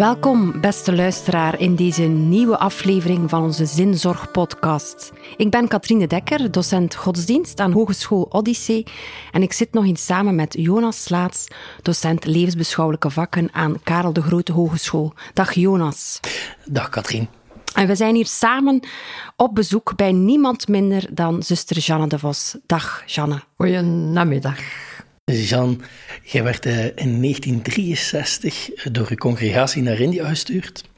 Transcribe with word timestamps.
Welkom, 0.00 0.60
beste 0.60 0.94
luisteraar, 0.94 1.58
in 1.58 1.74
deze 1.76 2.02
nieuwe 2.02 2.58
aflevering 2.58 3.30
van 3.30 3.42
onze 3.42 3.66
Zinzorg-podcast. 3.66 5.12
Ik 5.36 5.50
ben 5.50 5.68
Katrine 5.68 6.06
Dekker, 6.06 6.50
docent 6.50 6.94
godsdienst 6.94 7.60
aan 7.60 7.72
Hogeschool 7.72 8.26
Odyssee. 8.30 8.86
En 9.32 9.42
ik 9.42 9.52
zit 9.52 9.72
nog 9.72 9.84
eens 9.84 10.04
samen 10.04 10.34
met 10.34 10.54
Jonas 10.58 11.02
Slaats, 11.02 11.48
docent 11.82 12.24
levensbeschouwelijke 12.24 13.10
vakken 13.10 13.48
aan 13.52 13.82
Karel 13.82 14.12
de 14.12 14.22
Grote 14.22 14.52
Hogeschool. 14.52 15.12
Dag 15.34 15.52
Jonas. 15.52 16.20
Dag 16.64 16.88
Katrien. 16.88 17.28
En 17.74 17.86
we 17.86 17.94
zijn 17.94 18.14
hier 18.14 18.26
samen 18.26 18.80
op 19.36 19.54
bezoek 19.54 19.96
bij 19.96 20.12
niemand 20.12 20.68
minder 20.68 21.06
dan 21.10 21.42
zuster 21.42 21.78
Janne 21.78 22.06
de 22.06 22.18
Vos. 22.18 22.56
Dag 22.66 23.02
Janne. 23.06 23.42
Jean, 25.32 25.82
jij 26.24 26.42
werd 26.42 26.66
eh, 26.66 26.84
in 26.84 27.22
1963 27.22 28.70
door 28.92 29.06
uw 29.10 29.16
congregatie 29.16 29.82
naar 29.82 30.00
India 30.00 30.28
gestuurd. 30.28 30.88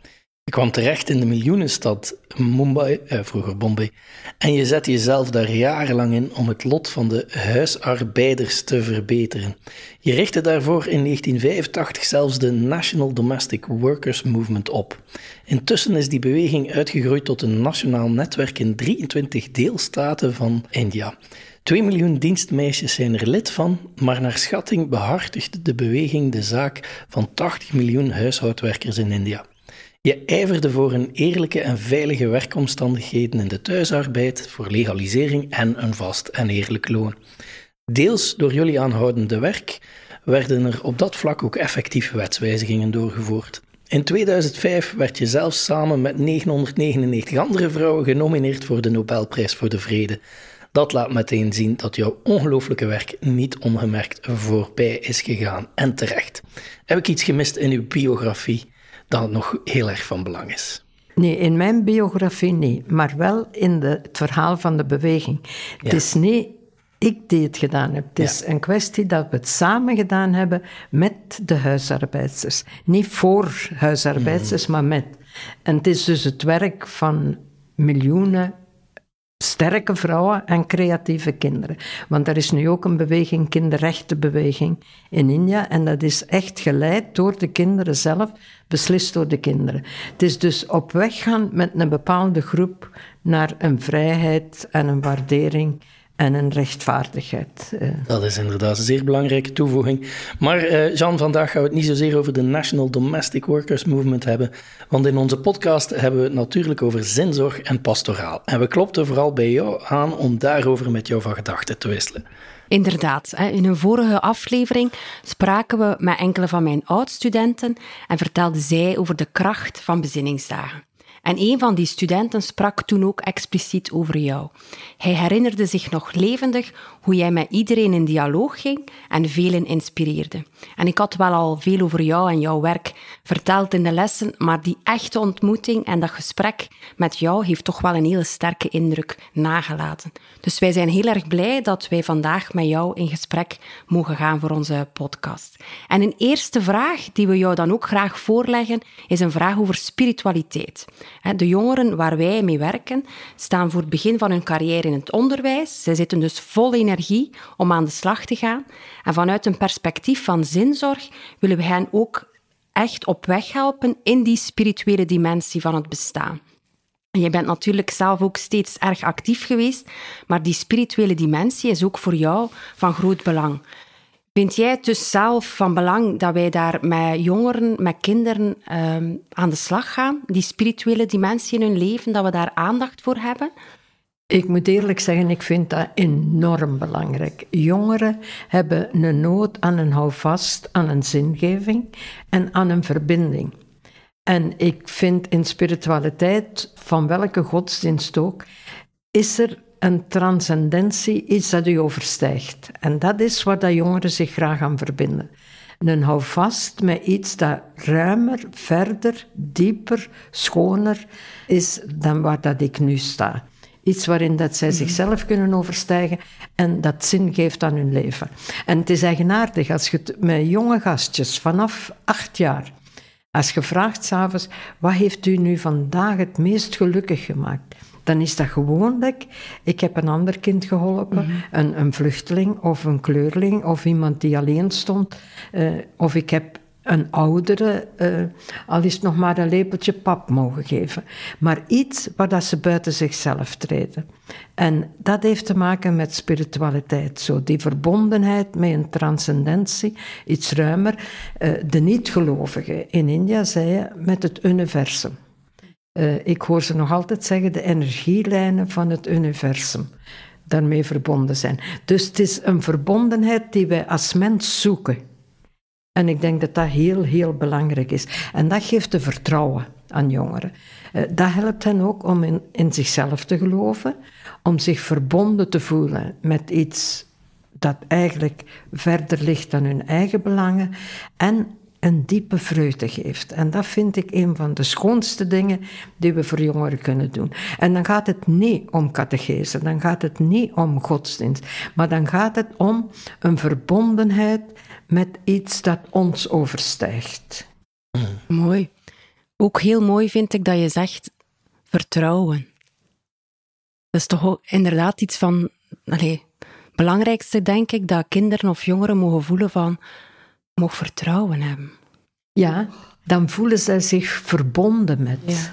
Je 0.44 0.50
kwam 0.50 0.70
terecht 0.70 1.08
in 1.08 1.20
de 1.20 1.26
miljoenenstad 1.26 2.16
Mumbai, 2.36 2.98
eh, 3.06 3.20
vroeger 3.22 3.56
Bombay, 3.56 3.90
en 4.38 4.52
je 4.52 4.66
zette 4.66 4.90
jezelf 4.90 5.30
daar 5.30 5.50
jarenlang 5.50 6.14
in 6.14 6.34
om 6.34 6.48
het 6.48 6.64
lot 6.64 6.88
van 6.88 7.08
de 7.08 7.26
huisarbeiders 7.28 8.62
te 8.62 8.82
verbeteren. 8.82 9.56
Je 10.00 10.14
richtte 10.14 10.40
daarvoor 10.40 10.86
in 10.86 11.02
1985 11.02 12.04
zelfs 12.04 12.38
de 12.38 12.50
National 12.50 13.12
Domestic 13.12 13.66
Workers 13.66 14.22
Movement 14.22 14.70
op. 14.70 15.02
Intussen 15.44 15.96
is 15.96 16.08
die 16.08 16.18
beweging 16.18 16.72
uitgegroeid 16.72 17.24
tot 17.24 17.42
een 17.42 17.62
nationaal 17.62 18.08
netwerk 18.08 18.58
in 18.58 18.76
23 18.76 19.50
deelstaten 19.50 20.34
van 20.34 20.64
India. 20.70 21.18
2 21.62 21.82
miljoen 21.82 22.18
dienstmeisjes 22.18 22.94
zijn 22.94 23.18
er 23.18 23.28
lid 23.28 23.50
van, 23.50 23.78
maar 23.96 24.20
naar 24.20 24.38
schatting 24.38 24.88
behartigt 24.88 25.64
de 25.64 25.74
beweging 25.74 26.32
de 26.32 26.42
zaak 26.42 27.04
van 27.08 27.34
80 27.34 27.72
miljoen 27.72 28.10
huishoudwerkers 28.10 28.98
in 28.98 29.12
India. 29.12 29.44
Je 30.00 30.24
ijverde 30.26 30.70
voor 30.70 30.92
een 30.92 31.10
eerlijke 31.12 31.60
en 31.60 31.78
veilige 31.78 32.28
werkomstandigheden 32.28 33.40
in 33.40 33.48
de 33.48 33.62
thuisarbeid, 33.62 34.48
voor 34.48 34.70
legalisering 34.70 35.50
en 35.50 35.82
een 35.82 35.94
vast 35.94 36.28
en 36.28 36.50
eerlijk 36.50 36.88
loon. 36.88 37.14
Deels 37.92 38.36
door 38.36 38.52
jullie 38.52 38.80
aanhoudende 38.80 39.38
werk 39.38 39.78
werden 40.24 40.64
er 40.64 40.82
op 40.82 40.98
dat 40.98 41.16
vlak 41.16 41.42
ook 41.42 41.56
effectieve 41.56 42.16
wetswijzigingen 42.16 42.90
doorgevoerd. 42.90 43.62
In 43.88 44.04
2005 44.04 44.94
werd 44.96 45.18
je 45.18 45.26
zelfs 45.26 45.64
samen 45.64 46.00
met 46.00 46.18
999 46.18 47.38
andere 47.38 47.70
vrouwen 47.70 48.04
genomineerd 48.04 48.64
voor 48.64 48.80
de 48.80 48.90
Nobelprijs 48.90 49.54
voor 49.54 49.68
de 49.68 49.78
Vrede. 49.78 50.20
Dat 50.72 50.92
laat 50.92 51.12
meteen 51.12 51.52
zien 51.52 51.76
dat 51.76 51.96
jouw 51.96 52.20
ongelooflijke 52.22 52.86
werk 52.86 53.16
niet 53.20 53.58
ongemerkt 53.58 54.26
voorbij 54.30 54.98
is 54.98 55.20
gegaan. 55.20 55.66
En 55.74 55.94
terecht. 55.94 56.42
Heb 56.84 56.98
ik 56.98 57.08
iets 57.08 57.22
gemist 57.22 57.56
in 57.56 57.70
uw 57.70 57.86
biografie 57.86 58.72
dat 59.08 59.30
nog 59.30 59.60
heel 59.64 59.90
erg 59.90 60.04
van 60.04 60.22
belang 60.22 60.52
is? 60.52 60.84
Nee, 61.14 61.36
in 61.36 61.56
mijn 61.56 61.84
biografie 61.84 62.52
niet, 62.52 62.90
maar 62.90 63.14
wel 63.16 63.48
in 63.50 63.80
de, 63.80 64.00
het 64.02 64.16
verhaal 64.16 64.56
van 64.56 64.76
de 64.76 64.84
beweging. 64.84 65.40
Het 65.78 65.92
is 65.92 66.14
niet 66.14 66.48
ik 66.98 67.28
die 67.28 67.42
het 67.42 67.56
gedaan 67.56 67.94
heb. 67.94 68.04
Het 68.08 68.18
is 68.18 68.46
een 68.46 68.60
kwestie 68.60 69.06
dat 69.06 69.26
we 69.30 69.36
het 69.36 69.48
samen 69.48 69.96
gedaan 69.96 70.32
hebben 70.32 70.62
met 70.90 71.40
de 71.42 71.54
huisarbeiders. 71.54 72.64
Niet 72.84 73.06
voor 73.06 73.68
huisarbeiders, 73.74 74.66
mm. 74.66 74.72
maar 74.72 74.84
met. 74.84 75.06
En 75.62 75.76
het 75.76 75.86
is 75.86 76.04
dus 76.04 76.24
het 76.24 76.42
werk 76.42 76.86
van 76.86 77.38
miljoenen 77.74 78.54
sterke 79.42 79.96
vrouwen 79.96 80.46
en 80.46 80.66
creatieve 80.66 81.32
kinderen. 81.32 81.76
Want 82.08 82.28
er 82.28 82.36
is 82.36 82.50
nu 82.50 82.68
ook 82.68 82.84
een 82.84 82.96
beweging, 82.96 83.48
kinderrechtenbeweging 83.48 84.84
in 85.10 85.30
India. 85.30 85.68
En 85.68 85.84
dat 85.84 86.02
is 86.02 86.24
echt 86.24 86.60
geleid 86.60 87.14
door 87.14 87.38
de 87.38 87.46
kinderen 87.46 87.96
zelf, 87.96 88.32
beslist 88.68 89.14
door 89.14 89.28
de 89.28 89.36
kinderen. 89.36 89.84
Het 90.12 90.22
is 90.22 90.38
dus 90.38 90.66
op 90.66 90.92
weg 90.92 91.22
gaan 91.22 91.48
met 91.52 91.70
een 91.74 91.88
bepaalde 91.88 92.40
groep 92.40 92.90
naar 93.22 93.54
een 93.58 93.80
vrijheid 93.80 94.68
en 94.70 94.88
een 94.88 95.00
waardering 95.00 95.80
en 96.16 96.34
een 96.34 96.50
rechtvaardigheid. 96.50 97.72
Eh. 97.78 97.88
Dat 98.06 98.24
is 98.24 98.38
inderdaad 98.38 98.78
een 98.78 98.84
zeer 98.84 99.04
belangrijke 99.04 99.52
toevoeging. 99.52 100.06
Maar 100.38 100.70
uh, 100.70 100.94
Jean, 100.96 101.18
vandaag 101.18 101.50
gaan 101.50 101.62
we 101.62 101.68
het 101.68 101.76
niet 101.76 101.86
zozeer 101.86 102.16
over 102.16 102.32
de 102.32 102.42
National 102.42 102.90
Domestic 102.90 103.44
Workers 103.44 103.84
Movement 103.84 104.24
hebben, 104.24 104.50
want 104.88 105.06
in 105.06 105.16
onze 105.16 105.38
podcast 105.38 105.90
hebben 105.90 106.20
we 106.20 106.26
het 106.26 106.34
natuurlijk 106.34 106.82
over 106.82 107.04
zinzorg 107.04 107.60
en 107.60 107.80
pastoraal. 107.80 108.42
En 108.44 108.60
we 108.60 108.66
klopten 108.66 109.06
vooral 109.06 109.32
bij 109.32 109.50
jou 109.50 109.80
aan 109.84 110.16
om 110.16 110.38
daarover 110.38 110.90
met 110.90 111.08
jou 111.08 111.22
van 111.22 111.34
gedachten 111.34 111.78
te 111.78 111.88
wisselen. 111.88 112.24
Inderdaad, 112.68 113.32
in 113.32 113.64
een 113.64 113.76
vorige 113.76 114.20
aflevering 114.20 114.92
spraken 115.24 115.78
we 115.78 115.94
met 115.98 116.18
enkele 116.18 116.48
van 116.48 116.62
mijn 116.62 116.82
oud-studenten 116.84 117.76
en 118.06 118.18
vertelden 118.18 118.60
zij 118.60 118.98
over 118.98 119.16
de 119.16 119.28
kracht 119.32 119.80
van 119.80 120.00
bezinningsdagen. 120.00 120.82
En 121.22 121.38
een 121.38 121.58
van 121.58 121.74
die 121.74 121.86
studenten 121.86 122.42
sprak 122.42 122.82
toen 122.82 123.04
ook 123.04 123.20
expliciet 123.20 123.92
over 123.92 124.16
jou. 124.18 124.48
Hij 124.96 125.14
herinnerde 125.14 125.66
zich 125.66 125.90
nog 125.90 126.12
levendig 126.12 126.72
hoe 127.00 127.14
jij 127.14 127.30
met 127.30 127.46
iedereen 127.50 127.92
in 127.92 128.04
dialoog 128.04 128.60
ging 128.60 128.88
en 129.08 129.28
velen 129.28 129.66
inspireerde. 129.66 130.44
En 130.76 130.86
ik 130.86 130.98
had 130.98 131.14
wel 131.14 131.32
al 131.32 131.56
veel 131.56 131.80
over 131.80 132.02
jou 132.02 132.30
en 132.30 132.40
jouw 132.40 132.60
werk 132.60 132.92
verteld 133.22 133.74
in 133.74 133.82
de 133.82 133.92
lessen, 133.92 134.34
maar 134.38 134.62
die 134.62 134.76
echte 134.82 135.18
ontmoeting 135.18 135.84
en 135.84 136.00
dat 136.00 136.10
gesprek 136.10 136.68
met 136.96 137.18
jou 137.18 137.46
heeft 137.46 137.64
toch 137.64 137.80
wel 137.80 137.94
een 137.94 138.04
hele 138.04 138.24
sterke 138.24 138.68
indruk 138.68 139.18
nagelaten. 139.32 140.12
Dus 140.40 140.58
wij 140.58 140.72
zijn 140.72 140.88
heel 140.88 141.04
erg 141.04 141.26
blij 141.28 141.62
dat 141.62 141.88
wij 141.88 142.02
vandaag 142.02 142.52
met 142.52 142.66
jou 142.66 142.94
in 142.94 143.08
gesprek 143.08 143.56
mogen 143.86 144.16
gaan 144.16 144.40
voor 144.40 144.50
onze 144.50 144.88
podcast. 144.92 145.56
En 145.88 146.02
een 146.02 146.14
eerste 146.16 146.62
vraag 146.62 147.08
die 147.12 147.26
we 147.26 147.38
jou 147.38 147.54
dan 147.54 147.72
ook 147.72 147.86
graag 147.86 148.18
voorleggen, 148.18 148.80
is 149.06 149.20
een 149.20 149.30
vraag 149.30 149.58
over 149.58 149.74
spiritualiteit. 149.74 150.84
De 151.36 151.48
jongeren 151.48 151.96
waar 151.96 152.16
wij 152.16 152.42
mee 152.42 152.58
werken, 152.58 153.04
staan 153.36 153.70
voor 153.70 153.80
het 153.80 153.90
begin 153.90 154.18
van 154.18 154.30
hun 154.30 154.42
carrière 154.42 154.88
in 154.88 154.92
het 154.92 155.12
onderwijs. 155.12 155.82
Zij 155.82 155.94
zitten 155.94 156.20
dus 156.20 156.40
vol 156.40 156.74
energie 156.74 157.30
om 157.56 157.72
aan 157.72 157.84
de 157.84 157.90
slag 157.90 158.24
te 158.24 158.36
gaan. 158.36 158.64
En 159.04 159.14
vanuit 159.14 159.46
een 159.46 159.56
perspectief 159.56 160.24
van 160.24 160.44
zinzorg 160.44 161.08
willen 161.38 161.56
we 161.56 161.62
hen 161.62 161.88
ook 161.90 162.30
echt 162.72 163.06
op 163.06 163.26
weg 163.26 163.52
helpen 163.52 163.96
in 164.02 164.22
die 164.22 164.36
spirituele 164.36 165.04
dimensie 165.04 165.60
van 165.60 165.74
het 165.74 165.88
bestaan. 165.88 166.40
Je 167.18 167.30
bent 167.30 167.46
natuurlijk 167.46 167.90
zelf 167.90 168.22
ook 168.22 168.36
steeds 168.36 168.78
erg 168.78 169.02
actief 169.02 169.46
geweest, 169.46 169.90
maar 170.26 170.42
die 170.42 170.54
spirituele 170.54 171.14
dimensie 171.14 171.70
is 171.70 171.84
ook 171.84 171.98
voor 171.98 172.14
jou 172.14 172.48
van 172.76 172.94
groot 172.94 173.22
belang. 173.22 173.60
Vind 174.32 174.54
jij 174.54 174.70
het 174.70 174.84
dus 174.84 175.10
zelf 175.10 175.56
van 175.56 175.74
belang 175.74 176.18
dat 176.18 176.34
wij 176.34 176.50
daar 176.50 176.78
met 176.80 177.24
jongeren, 177.24 177.82
met 177.82 177.96
kinderen 178.00 178.56
um, 178.72 179.22
aan 179.28 179.50
de 179.50 179.56
slag 179.56 179.92
gaan? 179.92 180.20
Die 180.26 180.42
spirituele 180.42 181.06
dimensie 181.06 181.58
in 181.60 181.66
hun 181.66 181.78
leven, 181.78 182.12
dat 182.12 182.24
we 182.24 182.30
daar 182.30 182.50
aandacht 182.54 183.00
voor 183.00 183.16
hebben? 183.16 183.50
Ik 184.26 184.48
moet 184.48 184.68
eerlijk 184.68 185.00
zeggen, 185.00 185.30
ik 185.30 185.42
vind 185.42 185.70
dat 185.70 185.88
enorm 185.94 186.78
belangrijk. 186.78 187.46
Jongeren 187.50 188.18
hebben 188.48 189.04
een 189.04 189.20
nood 189.20 189.60
aan 189.60 189.78
een 189.78 189.92
houvast, 189.92 190.68
aan 190.72 190.88
een 190.88 191.02
zingeving 191.02 191.94
en 192.28 192.54
aan 192.54 192.68
een 192.68 192.84
verbinding. 192.84 193.54
En 194.22 194.58
ik 194.58 194.88
vind 194.88 195.28
in 195.28 195.44
spiritualiteit, 195.44 196.72
van 196.74 197.06
welke 197.06 197.42
godsdienst 197.42 198.18
ook, 198.18 198.44
is 199.10 199.38
er 199.38 199.62
een 199.82 200.08
transcendentie, 200.08 201.24
iets 201.26 201.50
dat 201.50 201.66
u 201.66 201.80
overstijgt. 201.80 202.70
En 202.80 202.98
dat 202.98 203.20
is 203.20 203.42
waar 203.42 203.58
dat 203.58 203.72
jongeren 203.72 204.10
zich 204.10 204.30
graag 204.30 204.60
aan 204.60 204.78
verbinden. 204.78 205.30
Een 205.78 206.02
houvast 206.02 206.82
met 206.82 207.04
iets 207.04 207.36
dat 207.36 207.60
ruimer, 207.74 208.40
verder, 208.50 209.26
dieper, 209.32 210.08
schoner 210.30 211.06
is 211.46 211.80
dan 211.94 212.20
waar 212.20 212.40
dat 212.40 212.60
ik 212.60 212.78
nu 212.78 212.96
sta. 212.96 213.44
Iets 213.82 214.06
waarin 214.06 214.36
dat 214.36 214.56
zij 214.56 214.68
mhm. 214.68 214.76
zichzelf 214.76 215.26
kunnen 215.26 215.54
overstijgen 215.54 216.18
en 216.54 216.80
dat 216.80 217.04
zin 217.04 217.34
geeft 217.34 217.62
aan 217.62 217.74
hun 217.74 217.92
leven. 217.92 218.28
En 218.66 218.78
het 218.78 218.90
is 218.90 219.02
eigenaardig 219.02 219.70
als 219.70 219.88
je 219.88 220.16
met 220.18 220.48
jonge 220.48 220.80
gastjes 220.80 221.38
vanaf 221.38 221.92
acht 222.04 222.36
jaar, 222.36 222.72
als 223.30 223.50
je 223.50 223.62
vraagt 223.62 224.04
s'avonds, 224.04 224.48
wat 224.78 224.92
heeft 224.92 225.26
u 225.26 225.36
nu 225.36 225.58
vandaag 225.58 226.16
het 226.16 226.38
meest 226.38 226.76
gelukkig 226.76 227.24
gemaakt? 227.24 227.74
Dan 228.02 228.20
is 228.20 228.36
dat 228.36 228.46
gewoonlijk. 228.46 229.26
Ik 229.62 229.80
heb 229.80 229.96
een 229.96 230.08
ander 230.08 230.38
kind 230.38 230.64
geholpen, 230.64 231.24
mhm. 231.24 231.30
een, 231.50 231.80
een, 231.80 231.92
vluchteling 231.92 232.58
of 232.58 232.84
een 232.84 233.00
kleurling 233.00 233.64
of 233.64 233.84
iemand 233.84 234.20
die 234.20 234.38
alleen 234.38 234.70
stond. 234.70 235.16
Uh, 235.52 235.70
of 235.96 236.14
ik 236.14 236.30
heb 236.30 236.60
een 236.82 237.06
oudere, 237.10 237.88
uh, 237.98 238.22
al 238.66 238.82
is 238.82 238.94
het 238.94 239.02
nog 239.02 239.16
maar 239.16 239.38
een 239.38 239.48
lepeltje 239.48 239.92
pap 239.92 240.30
mogen 240.30 240.64
geven. 240.64 241.04
Maar 241.38 241.62
iets 241.66 242.08
waar 242.16 242.28
dat 242.28 242.44
ze 242.44 242.56
buiten 242.56 242.92
zichzelf 242.92 243.56
treden. 243.56 244.06
En 244.54 244.90
dat 244.96 245.22
heeft 245.22 245.46
te 245.46 245.56
maken 245.56 245.96
met 245.96 246.14
spiritualiteit. 246.14 247.20
Zo, 247.20 247.42
die 247.42 247.58
verbondenheid 247.58 248.54
met 248.54 248.70
een 248.70 248.90
transcendentie, 248.90 249.96
iets 250.26 250.52
ruimer. 250.52 250.94
Uh, 251.38 251.52
de 251.66 251.80
niet-gelovigen 251.80 252.90
in 252.90 253.08
India 253.08 253.44
zeiden 253.44 253.92
met 253.96 254.22
het 254.22 254.44
universum. 254.44 255.16
Uh, 255.98 256.26
ik 256.26 256.42
hoor 256.42 256.62
ze 256.62 256.76
nog 256.76 256.92
altijd 256.92 257.24
zeggen, 257.24 257.52
de 257.52 257.62
energielijnen 257.62 258.68
van 258.68 258.90
het 258.90 259.08
universum 259.08 259.88
daarmee 260.44 260.84
verbonden 260.84 261.36
zijn. 261.36 261.58
Dus 261.84 262.06
het 262.06 262.18
is 262.18 262.40
een 262.42 262.62
verbondenheid 262.62 263.52
die 263.52 263.66
wij 263.66 263.86
als 263.86 264.12
mens 264.12 264.60
zoeken. 264.60 264.98
En 265.92 266.08
ik 266.08 266.20
denk 266.20 266.40
dat 266.40 266.54
dat 266.54 266.68
heel, 266.68 267.02
heel 267.02 267.36
belangrijk 267.36 267.90
is. 267.90 268.30
En 268.32 268.48
dat 268.48 268.64
geeft 268.64 268.92
de 268.92 269.00
vertrouwen 269.00 269.66
aan 269.88 270.10
jongeren. 270.10 270.52
Uh, 270.92 271.02
dat 271.14 271.32
helpt 271.32 271.64
hen 271.64 271.80
ook 271.80 272.04
om 272.04 272.22
in, 272.22 272.40
in 272.52 272.72
zichzelf 272.72 273.24
te 273.24 273.38
geloven, 273.38 273.94
om 274.42 274.58
zich 274.58 274.80
verbonden 274.80 275.50
te 275.50 275.60
voelen 275.60 276.14
met 276.20 276.50
iets 276.50 277.06
dat 277.58 277.76
eigenlijk 277.88 278.64
verder 278.72 279.22
ligt 279.22 279.50
dan 279.50 279.64
hun 279.64 279.86
eigen 279.86 280.22
belangen 280.22 280.70
en 281.16 281.46
een 281.82 282.06
diepe 282.06 282.38
vreugde 282.38 282.88
geeft. 282.88 283.32
En 283.32 283.50
dat 283.50 283.66
vind 283.66 283.96
ik 283.96 284.10
een 284.10 284.36
van 284.36 284.54
de 284.54 284.62
schoonste 284.62 285.26
dingen 285.26 285.60
die 285.96 286.12
we 286.12 286.24
voor 286.24 286.40
jongeren 286.40 286.78
kunnen 286.78 287.10
doen. 287.10 287.32
En 287.58 287.72
dan 287.72 287.84
gaat 287.84 288.06
het 288.06 288.26
niet 288.26 288.70
om 288.70 288.92
catechese, 288.92 289.58
dan 289.58 289.80
gaat 289.80 290.02
het 290.02 290.18
niet 290.18 290.52
om 290.52 290.82
godsdienst, 290.82 291.46
maar 291.74 291.88
dan 291.88 292.08
gaat 292.08 292.36
het 292.36 292.46
om 292.56 292.90
een 293.20 293.38
verbondenheid 293.38 294.40
met 294.86 295.08
iets 295.24 295.62
dat 295.62 295.78
ons 295.90 296.28
overstijgt. 296.28 297.48
Mooi. 298.28 298.70
Ook 299.36 299.60
heel 299.60 299.82
mooi 299.82 300.10
vind 300.10 300.32
ik 300.34 300.44
dat 300.44 300.58
je 300.58 300.68
zegt 300.68 301.10
vertrouwen. 301.64 302.48
Dat 303.90 304.00
is 304.00 304.06
toch 304.06 304.38
inderdaad 304.42 305.00
iets 305.00 305.16
van. 305.16 305.48
Allez, 305.84 306.18
belangrijkste 306.74 307.42
denk 307.42 307.72
ik 307.72 307.88
dat 307.88 308.04
kinderen 308.08 308.50
of 308.50 308.64
jongeren 308.64 308.96
mogen 308.96 309.22
voelen 309.22 309.50
van 309.50 309.78
mogen 310.54 310.76
vertrouwen 310.76 311.40
hebben. 311.40 311.70
Ja, 312.32 312.68
dan 313.04 313.28
voelen 313.28 313.58
zij 313.58 313.80
zich 313.80 314.08
verbonden 314.08 315.02
met. 315.02 315.52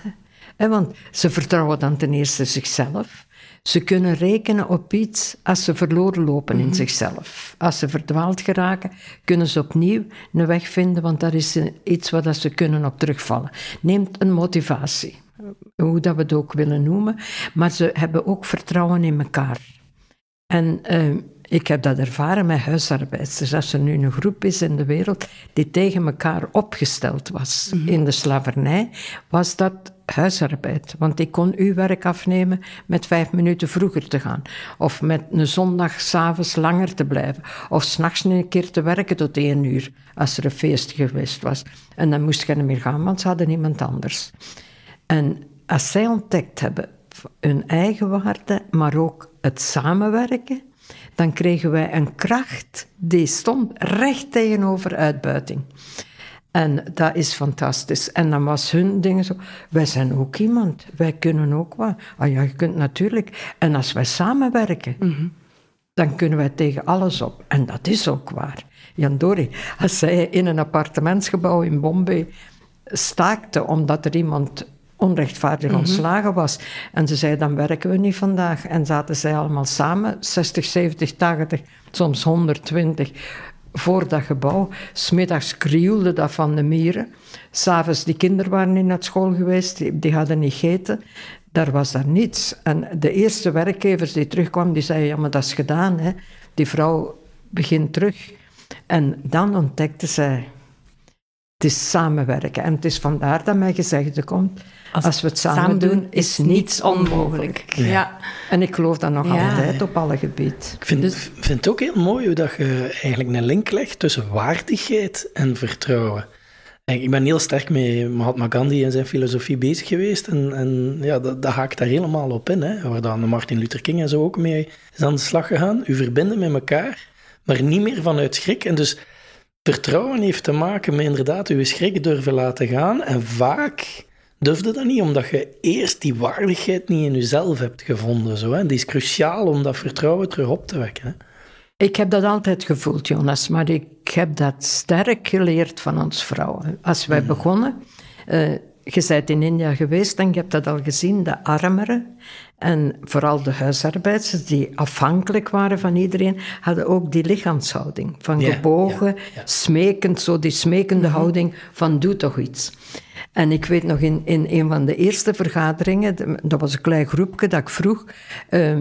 Want 0.57 0.95
ze 1.11 1.29
vertrouwen 1.29 1.79
dan 1.79 1.97
ten 1.97 2.13
eerste 2.13 2.45
zichzelf. 2.45 3.27
Ze 3.63 3.79
kunnen 3.79 4.13
rekenen 4.13 4.69
op 4.69 4.93
iets 4.93 5.37
als 5.43 5.63
ze 5.63 5.75
verloren 5.75 6.23
lopen 6.23 6.59
in 6.59 6.65
mhm. 6.65 6.75
zichzelf. 6.75 7.55
Als 7.57 7.79
ze 7.79 7.89
verdwaald 7.89 8.41
geraken, 8.41 8.91
kunnen 9.23 9.47
ze 9.47 9.59
opnieuw 9.59 10.03
een 10.33 10.45
weg 10.45 10.67
vinden, 10.67 11.03
want 11.03 11.19
dat 11.19 11.33
is 11.33 11.59
iets 11.83 12.09
waar 12.09 12.35
ze 12.35 12.49
kunnen 12.49 12.85
op 12.85 12.99
terugvallen. 12.99 13.49
Neemt 13.81 14.21
een 14.21 14.31
motivatie, 14.31 15.19
hoe 15.75 15.99
dat 15.99 16.15
we 16.15 16.21
het 16.21 16.33
ook 16.33 16.53
willen 16.53 16.83
noemen, 16.83 17.15
maar 17.53 17.71
ze 17.71 17.89
hebben 17.93 18.25
ook 18.25 18.45
vertrouwen 18.45 19.03
in 19.03 19.19
elkaar. 19.19 19.59
En 20.45 20.79
uh, 20.91 21.15
ik 21.49 21.67
heb 21.67 21.81
dat 21.81 21.97
ervaren 21.97 22.45
met 22.45 22.59
huisarbeiders. 22.59 23.53
Als 23.53 23.73
er 23.73 23.79
nu 23.79 23.93
een 23.93 24.11
groep 24.11 24.43
is 24.43 24.61
in 24.61 24.75
de 24.75 24.85
wereld 24.85 25.27
die 25.53 25.71
tegen 25.71 26.05
elkaar 26.05 26.47
opgesteld 26.51 27.29
was 27.29 27.71
mhm. 27.73 27.87
in 27.87 28.05
de 28.05 28.11
slavernij, 28.11 28.89
was 29.29 29.55
dat 29.55 29.73
huisarbeid. 30.05 30.95
Want 30.99 31.19
ik 31.19 31.31
kon 31.31 31.53
uw 31.55 31.73
werk 31.73 32.05
afnemen 32.05 32.59
met 32.85 33.05
vijf 33.05 33.31
minuten 33.31 33.67
vroeger 33.67 34.07
te 34.07 34.19
gaan. 34.19 34.41
Of 34.77 35.01
met 35.01 35.23
een 35.31 35.47
zondag 35.47 36.01
s'avonds 36.01 36.55
langer 36.55 36.93
te 36.93 37.05
blijven. 37.05 37.43
Of 37.69 37.83
s'nachts 37.83 38.23
een 38.23 38.47
keer 38.47 38.71
te 38.71 38.81
werken 38.81 39.15
tot 39.15 39.37
één 39.37 39.63
uur, 39.63 39.91
als 40.13 40.37
er 40.37 40.45
een 40.45 40.51
feest 40.51 40.91
geweest 40.91 41.41
was. 41.41 41.63
En 41.95 42.09
dan 42.09 42.23
moest 42.23 42.47
je 42.47 42.55
niet 42.55 42.65
meer 42.65 42.81
gaan, 42.81 43.03
want 43.03 43.21
ze 43.21 43.27
hadden 43.27 43.47
niemand 43.47 43.81
anders. 43.81 44.31
En 45.05 45.43
als 45.65 45.91
zij 45.91 46.07
ontdekt 46.07 46.59
hebben 46.59 46.89
hun 47.39 47.67
eigen 47.67 48.09
waarde, 48.09 48.61
maar 48.71 48.95
ook 48.95 49.29
het 49.41 49.61
samenwerken, 49.61 50.61
dan 51.19 51.33
kregen 51.33 51.71
wij 51.71 51.93
een 51.93 52.15
kracht 52.15 52.87
die 52.95 53.25
stond 53.25 53.71
recht 53.75 54.31
tegenover 54.31 54.95
uitbuiting. 54.95 55.61
En 56.51 56.83
dat 56.93 57.15
is 57.15 57.33
fantastisch. 57.33 58.11
En 58.11 58.29
dan 58.29 58.43
was 58.43 58.71
hun 58.71 59.01
ding 59.01 59.25
zo, 59.25 59.35
wij 59.69 59.85
zijn 59.85 60.13
ook 60.13 60.35
iemand, 60.35 60.85
wij 60.95 61.13
kunnen 61.13 61.53
ook 61.53 61.75
wat. 61.75 61.95
Ah 62.17 62.31
ja, 62.31 62.41
je 62.41 62.55
kunt 62.55 62.75
natuurlijk. 62.75 63.53
En 63.57 63.75
als 63.75 63.91
wij 63.91 64.03
samenwerken, 64.03 64.95
dan 65.93 66.15
kunnen 66.15 66.37
wij 66.37 66.49
tegen 66.49 66.85
alles 66.85 67.21
op. 67.21 67.43
En 67.47 67.65
dat 67.65 67.87
is 67.87 68.07
ook 68.07 68.29
waar. 68.29 68.65
Jan 68.95 69.17
Dori, 69.17 69.49
als 69.79 69.97
zij 69.99 70.25
in 70.25 70.45
een 70.45 70.59
appartementsgebouw 70.59 71.61
in 71.61 71.79
Bombay 71.79 72.27
staakte 72.85 73.65
omdat 73.65 74.05
er 74.05 74.15
iemand 74.15 74.67
onrechtvaardig 74.99 75.69
mhm. 75.69 75.79
ontslagen 75.79 76.33
was. 76.33 76.59
En 76.93 77.07
ze 77.07 77.15
zei, 77.15 77.37
dan 77.37 77.55
werken 77.55 77.89
we 77.89 77.97
niet 77.97 78.15
vandaag. 78.15 78.65
En 78.65 78.85
zaten 78.85 79.15
zij 79.15 79.37
allemaal 79.37 79.65
samen, 79.65 80.17
60, 80.19 80.65
70, 80.65 81.15
80, 81.15 81.61
soms 81.91 82.23
120, 82.23 83.11
voor 83.73 84.07
dat 84.07 84.21
gebouw. 84.21 84.69
Smiddags 84.93 85.57
krioelde 85.57 86.13
dat 86.13 86.31
van 86.31 86.55
de 86.55 86.63
mieren. 86.63 87.07
S'avonds, 87.51 88.03
die 88.03 88.17
kinderen 88.17 88.51
waren 88.51 88.73
niet 88.73 88.85
naar 88.85 89.03
school 89.03 89.33
geweest, 89.33 89.77
die, 89.77 89.99
die 89.99 90.13
hadden 90.13 90.39
niet 90.39 90.53
gegeten. 90.53 91.03
Daar 91.51 91.71
was 91.71 91.91
daar 91.91 92.07
niets. 92.07 92.55
En 92.63 92.87
de 92.99 93.11
eerste 93.11 93.51
werkgevers 93.51 94.13
die 94.13 94.27
terugkwamen, 94.27 94.73
die 94.73 94.81
zeiden, 94.81 95.07
ja, 95.07 95.15
maar 95.15 95.29
dat 95.29 95.43
is 95.43 95.53
gedaan. 95.53 95.99
Hè. 95.99 96.11
Die 96.53 96.67
vrouw 96.67 97.19
begint 97.49 97.93
terug. 97.93 98.31
En 98.85 99.19
dan 99.23 99.55
ontdekte 99.55 100.07
zij, 100.07 100.47
het 101.53 101.63
is 101.63 101.89
samenwerken. 101.89 102.63
En 102.63 102.73
het 102.73 102.85
is 102.85 102.99
vandaar 102.99 103.43
dat 103.43 103.55
mijn 103.55 103.73
gezegde 103.73 104.23
komt, 104.23 104.61
als, 104.91 105.21
we 105.21 105.27
het 105.27 105.37
samen, 105.37 105.79
doen, 105.79 106.07
is 106.09 106.37
niets 106.37 106.81
onmogelijk. 106.81 107.63
Ja. 107.75 108.17
En 108.49 108.61
ik 108.61 108.75
geloof 108.75 108.97
dat 108.97 109.11
nog 109.11 109.29
altijd 109.31 109.81
op 109.81 109.97
alle 109.97 110.17
gebieden. 110.17 110.57
Ik 110.79 110.85
vind, 110.85 111.01
dus... 111.01 111.29
vind 111.33 111.65
het 111.65 111.67
ook 111.67 111.79
heel 111.79 111.95
mooi 111.95 112.25
hoe 112.25 112.35
dat 112.35 112.51
je 112.57 112.97
eigenlijk 113.01 113.35
een 113.35 113.45
link 113.45 113.71
legt 113.71 113.99
tussen 113.99 114.29
waardigheid 114.31 115.29
en 115.33 115.55
vertrouwen. 115.55 116.27
Ik 116.85 117.09
ben 117.09 117.23
heel 117.23 117.39
sterk 117.39 117.69
met 117.69 118.11
Mahatma 118.11 118.45
Gandhi 118.49 118.83
en 118.83 118.91
zijn 118.91 119.05
filosofie 119.05 119.57
bezig 119.57 119.87
geweest. 119.87 120.27
En, 120.27 120.53
en 120.53 120.97
ja, 121.01 121.19
dat, 121.19 121.41
dat 121.41 121.53
haakt 121.53 121.77
daar 121.77 121.87
helemaal 121.87 122.29
op 122.29 122.49
in. 122.49 122.61
Hè. 122.61 122.89
Waar 122.89 123.01
dan 123.01 123.19
Martin 123.19 123.57
Luther 123.57 123.81
King 123.81 124.01
en 124.01 124.09
zo 124.09 124.23
ook 124.23 124.37
mee 124.37 124.67
is 124.95 125.03
aan 125.03 125.13
de 125.13 125.19
slag 125.19 125.47
gegaan. 125.47 125.83
U 125.85 125.95
verbinden 125.95 126.39
met 126.39 126.53
elkaar, 126.53 127.07
maar 127.43 127.61
niet 127.61 127.81
meer 127.81 128.01
vanuit 128.01 128.35
schrik. 128.35 128.65
En 128.65 128.75
dus 128.75 128.97
vertrouwen 129.63 130.21
heeft 130.21 130.43
te 130.43 130.51
maken 130.51 130.95
met 130.95 131.05
inderdaad 131.05 131.47
uw 131.47 131.63
schrik 131.63 132.03
durven 132.03 132.33
laten 132.33 132.67
gaan. 132.67 133.03
En 133.03 133.23
vaak 133.23 134.05
durfde 134.39 134.71
dat 134.71 134.85
niet, 134.85 135.01
omdat 135.01 135.29
je 135.29 135.57
eerst 135.61 136.01
die 136.01 136.15
waardigheid 136.15 136.89
niet 136.89 137.05
in 137.05 137.13
jezelf 137.13 137.59
hebt 137.59 137.81
gevonden. 137.81 138.37
Zo, 138.37 138.51
hè? 138.51 138.65
Die 138.65 138.77
is 138.77 138.85
cruciaal 138.85 139.45
om 139.45 139.63
dat 139.63 139.77
vertrouwen 139.77 140.29
terug 140.29 140.47
op 140.47 140.67
te 140.67 140.77
wekken. 140.77 141.05
Hè? 141.05 141.11
Ik 141.85 141.95
heb 141.95 142.09
dat 142.09 142.23
altijd 142.23 142.63
gevoeld, 142.63 143.07
Jonas, 143.07 143.47
maar 143.47 143.69
ik 143.69 144.07
heb 144.13 144.35
dat 144.35 144.63
sterk 144.63 145.27
geleerd 145.27 145.79
van 145.79 146.01
ons 146.01 146.23
vrouwen. 146.23 146.77
Als 146.81 147.05
wij 147.05 147.21
mm. 147.21 147.27
begonnen, 147.27 147.83
uh, 148.27 148.51
je 148.83 149.05
bent 149.07 149.29
in 149.29 149.43
India 149.43 149.75
geweest 149.75 150.19
en 150.19 150.27
je 150.27 150.39
hebt 150.39 150.51
dat 150.51 150.67
al 150.67 150.79
gezien, 150.83 151.23
de 151.23 151.43
armeren 151.43 152.17
en 152.57 152.95
vooral 153.01 153.43
de 153.43 153.51
huisarbeiders 153.51 154.45
die 154.45 154.69
afhankelijk 154.75 155.49
waren 155.49 155.79
van 155.79 155.95
iedereen, 155.95 156.37
hadden 156.61 156.87
ook 156.87 157.11
die 157.11 157.23
lichaamshouding 157.23 158.15
van 158.17 158.41
gebogen, 158.41 159.15
smekend, 159.43 160.21
zo 160.21 160.39
die 160.39 160.51
smekende 160.51 161.07
mhm. 161.07 161.17
houding 161.17 161.53
van 161.71 161.99
doe 161.99 162.15
toch 162.15 162.37
iets. 162.37 162.71
En 163.31 163.51
ik 163.51 163.65
weet 163.65 163.83
nog 163.83 163.99
in, 163.99 164.21
in 164.25 164.45
een 164.49 164.67
van 164.67 164.85
de 164.85 164.95
eerste 164.95 165.33
vergaderingen, 165.33 166.15
dat 166.43 166.59
was 166.59 166.73
een 166.73 166.81
klein 166.81 167.07
groepje, 167.07 167.47
dat 167.47 167.59
ik 167.59 167.69
vroeg, 167.69 168.05
uh, 168.49 168.77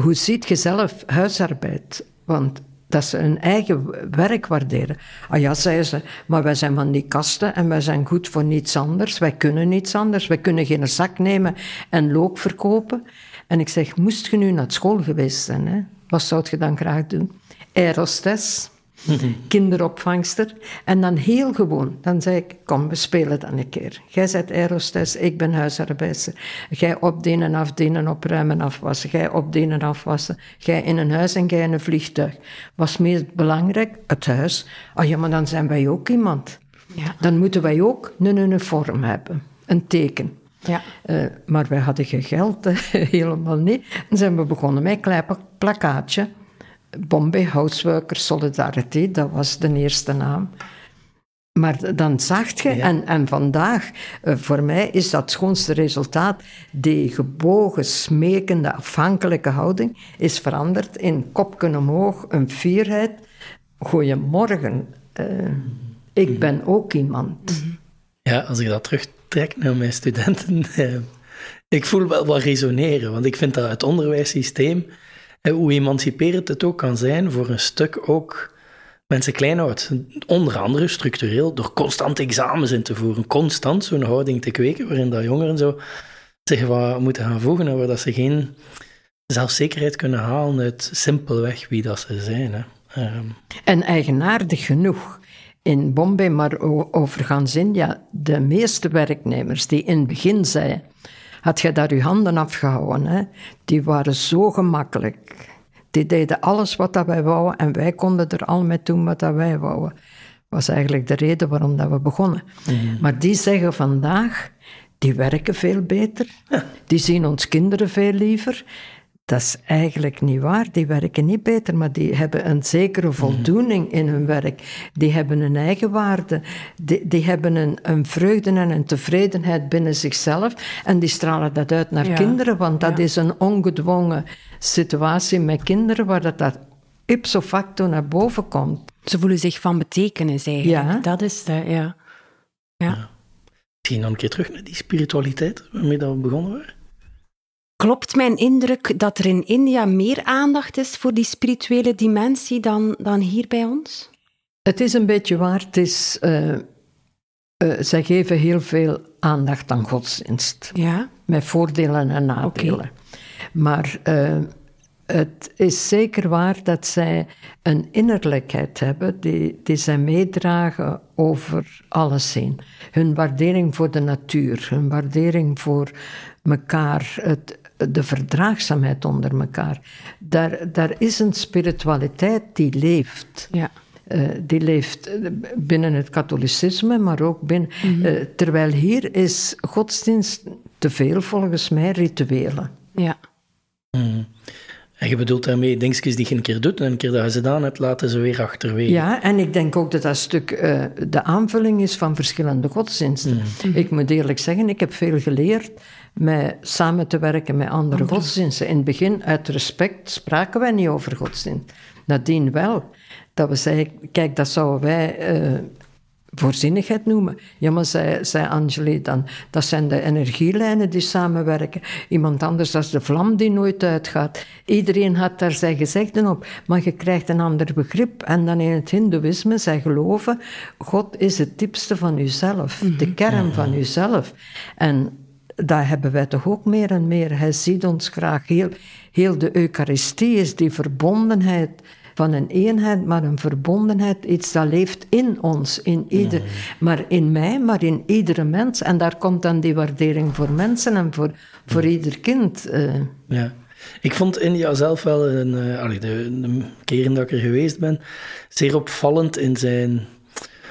hoe 0.00 0.14
ziet 0.14 0.48
je 0.48 0.56
zelf 0.56 1.02
huisarbeid? 1.06 2.04
Want 2.24 2.62
dat 2.92 3.04
ze 3.04 3.16
hun 3.16 3.40
eigen 3.40 4.10
werk 4.10 4.46
waarderen. 4.46 4.96
Ah 5.28 5.40
ja, 5.40 5.54
zeiden 5.54 5.84
ze, 5.84 6.02
maar 6.26 6.42
wij 6.42 6.54
zijn 6.54 6.74
van 6.74 6.92
die 6.92 7.06
kasten 7.08 7.54
en 7.54 7.68
wij 7.68 7.80
zijn 7.80 8.06
goed 8.06 8.28
voor 8.28 8.44
niets 8.44 8.76
anders. 8.76 9.18
Wij 9.18 9.32
kunnen 9.32 9.68
niets 9.68 9.94
anders. 9.94 10.26
Wij 10.26 10.38
kunnen 10.38 10.66
geen 10.66 10.88
zak 10.88 11.18
nemen 11.18 11.54
en 11.88 12.12
loop 12.12 12.38
verkopen. 12.38 13.06
En 13.46 13.60
ik 13.60 13.68
zeg, 13.68 13.96
moest 13.96 14.26
je 14.26 14.36
nu 14.36 14.50
naar 14.50 14.72
school 14.72 15.02
geweest 15.02 15.44
zijn, 15.44 15.66
hè? 15.66 15.80
wat 16.08 16.22
zou 16.22 16.44
je 16.50 16.56
dan 16.56 16.76
graag 16.76 17.06
doen? 17.06 17.32
Aerostes, 17.72 18.70
kinderopvangster. 19.48 20.54
En 20.84 21.00
dan 21.00 21.16
heel 21.16 21.52
gewoon, 21.52 21.96
dan 22.00 22.22
zei 22.22 22.36
ik, 22.36 22.56
kom, 22.64 22.88
we 22.88 22.94
spelen 22.94 23.40
dan 23.40 23.58
een 23.58 23.68
keer. 23.68 24.00
Jij 24.06 24.28
bent 24.32 24.50
aerostes, 24.50 25.16
ik 25.16 25.38
ben 25.38 25.52
huisarbeidster. 25.52 26.34
Jij 26.70 27.00
opdienen, 27.00 27.54
afdienen, 27.54 28.08
opruimen, 28.08 28.60
afwassen. 28.60 29.10
Jij 29.10 29.30
opdienen, 29.30 29.80
afwassen. 29.80 30.38
Jij 30.58 30.82
in 30.82 30.96
een 30.96 31.10
huis 31.10 31.34
en 31.34 31.46
jij 31.46 31.62
in 31.62 31.72
een 31.72 31.80
vliegtuig. 31.80 32.36
Was 32.74 32.96
meest 32.96 33.34
belangrijk? 33.34 33.98
Het 34.06 34.26
huis. 34.26 34.66
Ah 34.94 35.08
ja, 35.08 35.16
maar 35.16 35.30
dan 35.30 35.46
zijn 35.46 35.68
wij 35.68 35.88
ook 35.88 36.08
iemand. 36.08 36.58
Ja. 36.94 37.14
Dan 37.20 37.38
moeten 37.38 37.62
wij 37.62 37.80
ook 37.80 38.12
een 38.18 38.36
uniform 38.36 39.02
hebben. 39.02 39.42
Een 39.66 39.86
teken. 39.86 40.36
Ja. 40.58 40.80
Uh, 41.06 41.24
maar 41.46 41.66
wij 41.68 41.78
hadden 41.78 42.04
geen 42.04 42.22
geld, 42.22 42.68
helemaal 43.16 43.56
niet. 43.56 43.84
Dan 44.08 44.18
zijn 44.18 44.36
we 44.36 44.44
begonnen 44.44 44.82
met 44.82 44.92
een 44.92 45.00
klein 45.00 45.24
plakkaatje. 45.58 46.28
Bombay 46.98 47.44
Houseworker 47.44 48.16
Solidarity, 48.16 49.10
dat 49.10 49.30
was 49.30 49.58
de 49.58 49.74
eerste 49.74 50.12
naam. 50.12 50.50
Maar 51.52 51.94
dan 51.94 52.20
zag 52.20 52.62
je, 52.62 52.68
en, 52.68 53.06
en 53.06 53.28
vandaag, 53.28 53.90
eh, 54.22 54.36
voor 54.36 54.62
mij 54.62 54.88
is 54.88 55.10
dat 55.10 55.30
schoonste 55.30 55.72
resultaat, 55.72 56.42
die 56.70 57.08
gebogen, 57.08 57.84
smekende, 57.84 58.74
afhankelijke 58.74 59.48
houding 59.48 59.98
is 60.18 60.38
veranderd 60.38 60.96
in 60.96 61.32
kopken 61.32 61.76
omhoog, 61.76 62.26
een 62.28 62.50
fierheid. 62.50 63.10
Goedemorgen, 63.78 64.86
uh, 65.20 65.26
ik 66.12 66.38
ben 66.38 66.66
ook 66.66 66.92
iemand. 66.92 67.64
Ja, 68.22 68.40
als 68.40 68.58
ik 68.58 68.68
dat 68.68 68.84
terugtrek 68.84 69.56
naar 69.56 69.76
mijn 69.76 69.92
studenten, 69.92 70.64
uh, 70.76 70.96
ik 71.78 71.84
voel 71.84 72.08
wel 72.08 72.26
wat 72.26 72.42
resoneren, 72.42 73.12
want 73.12 73.24
ik 73.24 73.36
vind 73.36 73.54
dat 73.54 73.68
het 73.68 73.82
onderwijssysteem 73.82 74.86
hoe 75.50 75.72
emanciperend 75.72 76.48
het 76.48 76.64
ook 76.64 76.78
kan 76.78 76.96
zijn, 76.96 77.30
voor 77.30 77.48
een 77.48 77.58
stuk 77.58 78.08
ook 78.08 78.54
mensen 79.06 79.32
klein 79.32 79.58
houdt. 79.58 79.90
Onder 80.26 80.58
andere 80.58 80.88
structureel 80.88 81.54
door 81.54 81.72
constant 81.72 82.18
examens 82.18 82.70
in 82.70 82.82
te 82.82 82.94
voeren. 82.94 83.26
Constant 83.26 83.84
zo'n 83.84 84.02
houding 84.02 84.42
te 84.42 84.50
kweken 84.50 84.88
waarin 84.88 85.10
dat 85.10 85.24
jongeren 85.24 85.58
zo 85.58 85.80
zich 86.44 86.66
wat 86.66 87.00
moeten 87.00 87.24
gaan 87.24 87.40
voegen 87.40 87.68
en 87.68 87.78
waar 87.78 87.86
dat 87.86 88.00
ze 88.00 88.12
geen 88.12 88.54
zelfzekerheid 89.26 89.96
kunnen 89.96 90.20
halen 90.20 90.60
uit 90.60 90.90
simpelweg 90.92 91.68
wie 91.68 91.82
dat 91.82 92.00
ze 92.00 92.20
zijn. 92.20 92.52
Hè. 92.52 92.62
Ehm. 92.94 93.24
En 93.64 93.82
eigenaardig 93.82 94.66
genoeg, 94.66 95.20
in 95.62 95.92
Bombay, 95.92 96.28
maar 96.28 96.58
overigens 96.90 97.56
India, 97.56 98.02
de 98.10 98.40
meeste 98.40 98.88
werknemers 98.88 99.66
die 99.66 99.82
in 99.82 99.98
het 99.98 100.06
begin 100.06 100.44
zeiden, 100.44 100.82
had 101.42 101.60
je 101.60 101.72
daar 101.72 101.94
je 101.94 102.02
handen 102.02 102.36
afgehouden, 102.36 103.06
hè, 103.06 103.22
die 103.64 103.82
waren 103.82 104.14
zo 104.14 104.50
gemakkelijk. 104.50 105.48
Die 105.90 106.06
deden 106.06 106.40
alles 106.40 106.76
wat 106.76 106.92
dat 106.92 107.06
wij 107.06 107.22
wouden 107.22 107.56
en 107.56 107.72
wij 107.72 107.92
konden 107.92 108.28
er 108.28 108.44
al 108.44 108.64
mee 108.64 108.80
doen 108.82 109.04
wat 109.04 109.18
dat 109.18 109.34
wij 109.34 109.58
wouden. 109.58 109.92
was 110.48 110.68
eigenlijk 110.68 111.06
de 111.06 111.14
reden 111.14 111.48
waarom 111.48 111.76
dat 111.76 111.88
we 111.88 112.00
begonnen. 112.00 112.42
Mhm. 112.66 113.00
Maar 113.00 113.18
die 113.18 113.34
zeggen 113.34 113.72
vandaag, 113.72 114.50
die 114.98 115.14
werken 115.14 115.54
veel 115.54 115.82
beter, 115.82 116.26
die 116.86 116.98
zien 116.98 117.26
ons 117.26 117.48
kinderen 117.48 117.88
veel 117.88 118.12
liever. 118.12 118.64
Dat 119.24 119.40
is 119.40 119.56
eigenlijk 119.66 120.20
niet 120.20 120.40
waar. 120.40 120.66
Die 120.72 120.86
werken 120.86 121.24
niet 121.24 121.42
beter, 121.42 121.76
maar 121.76 121.92
die 121.92 122.14
hebben 122.14 122.50
een 122.50 122.62
zekere 122.62 123.06
mhm. 123.06 123.16
voldoening 123.16 123.92
in 123.92 124.08
hun 124.08 124.26
werk. 124.26 124.88
Die 124.92 125.12
hebben 125.12 125.40
een 125.40 125.56
eigen 125.56 125.90
waarde. 125.90 126.40
Die, 126.82 127.08
die 127.08 127.24
hebben 127.24 127.56
een, 127.56 127.78
een 127.82 128.06
vreugde 128.06 128.50
en 128.50 128.70
een 128.70 128.84
tevredenheid 128.84 129.68
binnen 129.68 129.94
zichzelf. 129.94 130.80
En 130.84 130.98
die 130.98 131.08
stralen 131.08 131.52
dat 131.52 131.72
uit 131.72 131.90
naar 131.90 132.08
kinderen, 132.08 132.56
want 132.56 132.80
dat 132.80 132.98
is 132.98 133.16
een 133.16 133.40
ongedwongen 133.40 134.24
situatie 134.58 135.40
met 135.40 135.62
kinderen 135.62 136.06
waar 136.06 136.20
dat, 136.20 136.38
dat 136.38 136.58
ipso 137.06 137.40
facto 137.40 137.86
naar 137.86 138.08
boven 138.08 138.48
komt. 138.48 138.92
Ze 139.04 139.18
voelen 139.18 139.38
zich 139.38 139.60
van 139.60 139.78
betekenis 139.78 140.46
eigenlijk. 140.46 140.92
Ja. 140.92 140.98
Dat 140.98 141.22
is 141.22 141.44
de, 141.44 141.52
ja. 141.52 141.96
ja. 142.76 143.10
Misschien 143.80 144.00
dan 144.00 144.10
een 144.10 144.16
keer 144.16 144.30
terug 144.30 144.50
naar 144.50 144.64
die 144.64 144.74
spiritualiteit 144.74 145.68
waarmee 145.72 145.98
dat 145.98 146.14
we 146.14 146.16
begonnen 146.20 146.52
waren. 146.52 146.74
Klopt 147.82 148.16
mijn 148.16 148.36
indruk 148.36 148.98
dat 148.98 149.18
er 149.18 149.26
in 149.26 149.46
India 149.46 149.84
meer 149.84 150.24
aandacht 150.24 150.78
is 150.78 150.96
voor 150.96 151.14
die 151.14 151.24
spirituele 151.24 151.94
dimensie 151.94 152.60
dan, 152.60 152.94
dan 152.98 153.20
hier 153.20 153.44
bij 153.48 153.64
ons? 153.64 154.10
Het 154.62 154.80
is 154.80 154.92
een 154.92 155.06
beetje 155.06 155.36
waar. 155.36 155.60
Het 155.60 155.76
is, 155.76 156.18
uh, 156.20 156.58
zij 157.78 158.02
geven 158.02 158.36
heel 158.38 158.60
veel 158.60 158.98
aandacht 159.20 159.70
aan 159.70 159.88
godsdienst. 159.88 160.70
Ja? 160.74 161.08
Met 161.24 161.44
voordelen 161.44 162.10
en 162.10 162.26
nadelen. 162.26 162.90
Maar 163.52 163.98
uh, 164.04 164.38
het 165.06 165.52
is 165.56 165.88
zeker 165.88 166.28
waar 166.28 166.58
dat 166.62 166.86
zij 166.86 167.26
een 167.62 167.88
innerlijkheid 167.90 168.80
hebben 168.80 169.20
die, 169.20 169.60
die 169.62 169.76
zij 169.76 169.98
meedragen 169.98 171.00
over 171.14 171.84
alles 171.88 172.34
heen. 172.34 172.60
Hun 172.90 173.14
waardering 173.14 173.74
voor 173.74 173.90
de 173.90 174.00
natuur, 174.00 174.66
hun 174.70 174.88
waardering 174.88 175.60
voor 175.60 175.90
elkaar, 176.42 177.14
het, 177.20 177.60
de 177.90 178.02
verdraagzaamheid 178.02 179.04
onder 179.04 179.40
elkaar. 179.40 179.80
Daar, 180.18 180.72
daar 180.72 180.94
is 180.98 181.18
een 181.18 181.32
spiritualiteit 181.32 182.42
die 182.52 182.78
leeft. 182.78 183.48
Ja. 183.52 183.70
Uh, 184.08 184.28
die 184.40 184.60
leeft 184.60 185.10
binnen 185.56 185.92
het 185.92 186.10
katholicisme, 186.10 186.98
maar 186.98 187.20
ook 187.20 187.40
binnen. 187.40 187.68
Mm 187.82 188.04
uh, 188.04 188.20
terwijl 188.36 188.72
hier 188.72 189.14
is 189.14 189.56
godsdienst 189.60 190.42
te 190.78 190.90
veel 190.90 191.20
volgens 191.20 191.68
mij 191.68 191.90
rituelen. 191.90 192.70
Ja. 192.94 193.16
Mm. 193.90 194.26
En 195.02 195.08
je 195.08 195.16
bedoelt 195.16 195.44
daarmee 195.44 195.76
dingetjes 195.76 196.16
die 196.16 196.26
je 196.28 196.34
een 196.34 196.42
keer 196.42 196.60
doet 196.60 196.80
en 196.80 196.90
een 196.90 196.96
keer 196.96 197.10
dat 197.10 197.24
je 197.24 197.30
ze 197.30 197.36
gedaan 197.36 197.62
hebt, 197.62 197.78
laten 197.78 198.08
ze 198.08 198.18
weer 198.18 198.42
achterwege. 198.42 198.92
Ja, 198.92 199.22
en 199.22 199.38
ik 199.38 199.52
denk 199.52 199.76
ook 199.76 199.90
dat 199.90 200.02
dat 200.02 200.16
stuk 200.16 200.50
uh, 200.50 200.84
de 201.08 201.24
aanvulling 201.24 201.82
is 201.82 201.96
van 201.96 202.14
verschillende 202.14 202.68
godsdiensten. 202.68 203.42
Mm. 203.64 203.74
Ik 203.74 203.90
moet 203.90 204.10
eerlijk 204.10 204.38
zeggen, 204.38 204.68
ik 204.68 204.80
heb 204.80 204.92
veel 204.92 205.20
geleerd 205.20 205.70
met 206.12 206.56
samen 206.60 207.06
te 207.06 207.18
werken 207.18 207.56
met 207.56 207.68
andere, 207.68 208.06
godsdiensten. 208.08 208.68
In 208.68 208.76
het 208.76 208.84
begin, 208.84 209.24
uit 209.24 209.48
respect, 209.48 210.10
spraken 210.10 210.60
wij 210.60 210.70
niet 210.70 210.88
over 210.88 211.16
godsdienst. 211.16 211.72
Nadien 212.06 212.52
wel. 212.52 212.90
Dat 213.34 213.48
we 213.48 213.54
zeiden, 213.54 214.10
kijk, 214.12 214.36
dat 214.36 214.48
zouden 214.48 214.80
wij 214.80 215.34
uh, 215.42 215.58
voorzienigheid 216.34 217.06
noemen. 217.06 217.38
Ja, 217.58 217.70
maar 217.70 217.84
zei, 217.84 218.24
zei 218.24 219.02
dan, 219.02 219.26
dat 219.50 219.64
zijn 219.64 219.88
de 219.88 220.00
energielijnen 220.00 220.90
die 220.90 221.00
samenwerken. 221.00 221.80
Iemand 222.08 222.42
anders, 222.42 222.70
dat 222.70 222.84
is 222.84 222.90
de 222.90 223.00
vlam 223.00 223.36
die 223.36 223.50
nooit 223.50 223.82
uitgaat. 223.82 224.46
Iedereen 224.64 225.16
had 225.16 225.38
daar 225.38 225.52
zijn 225.52 225.76
gezegden 225.76 226.26
op, 226.26 226.46
maar 226.66 226.80
je 226.84 226.92
krijgt 226.92 227.28
een 227.28 227.40
ander 227.40 227.68
begrip. 227.74 228.22
En 228.22 228.46
dan 228.46 228.60
in 228.60 228.70
het 228.70 228.90
hindoeïsme, 228.90 229.58
zij 229.58 229.80
geloven, 229.80 230.40
God 230.78 231.20
is 231.20 231.38
het 231.38 231.58
diepste 231.58 231.96
van 231.96 232.18
uzelf, 232.18 232.78
de 232.78 233.06
mhm. 233.06 233.14
kern 233.14 233.52
van 233.52 233.74
uzelf. 233.74 234.34
En 234.76 235.21
daar 235.64 235.88
hebben 235.88 236.12
wij 236.12 236.26
toch 236.26 236.48
ook 236.48 236.64
meer 236.64 236.90
en 236.90 237.06
meer. 237.06 237.38
Hij 237.38 237.52
ziet 237.52 237.86
ons 237.86 238.08
graag. 238.08 238.46
Heel, 238.46 238.68
heel 239.12 239.38
de 239.38 239.56
Eucharistie 239.56 240.36
is 240.36 240.54
die 240.54 240.72
verbondenheid 240.72 241.70
van 242.14 242.32
een 242.32 242.46
eenheid, 242.46 243.04
maar 243.04 243.22
een 243.22 243.38
verbondenheid, 243.38 244.24
iets 244.24 244.52
dat 244.52 244.68
leeft 244.68 245.06
in 245.08 245.42
ons, 245.42 245.82
in 245.82 246.04
ieder, 246.08 246.42
maar 246.80 247.04
in 247.08 247.32
mij, 247.32 247.60
maar 247.60 247.82
in 247.82 248.02
iedere 248.06 248.44
mens. 248.44 248.82
En 248.82 248.98
daar 248.98 249.16
komt 249.16 249.42
dan 249.42 249.60
die 249.60 249.74
waardering 249.74 250.34
voor 250.34 250.50
mensen 250.50 250.96
en 250.96 251.14
voor, 251.14 251.30
voor 251.66 251.84
ieder 251.84 252.20
kind. 252.20 252.70
Uh. 252.72 252.94
Ja. 253.28 253.52
Ik 254.00 254.14
vond 254.14 254.38
India 254.38 254.74
zelf 254.74 255.02
wel, 255.02 255.28
een, 255.28 255.54
uh, 255.54 256.00
de, 256.00 256.40
de 256.40 256.62
keren 256.84 257.14
dat 257.14 257.22
ik 257.22 257.30
er 257.30 257.38
geweest 257.38 257.78
ben, 257.78 258.00
zeer 258.48 258.76
opvallend 258.76 259.38
in 259.38 259.56
zijn, 259.56 260.06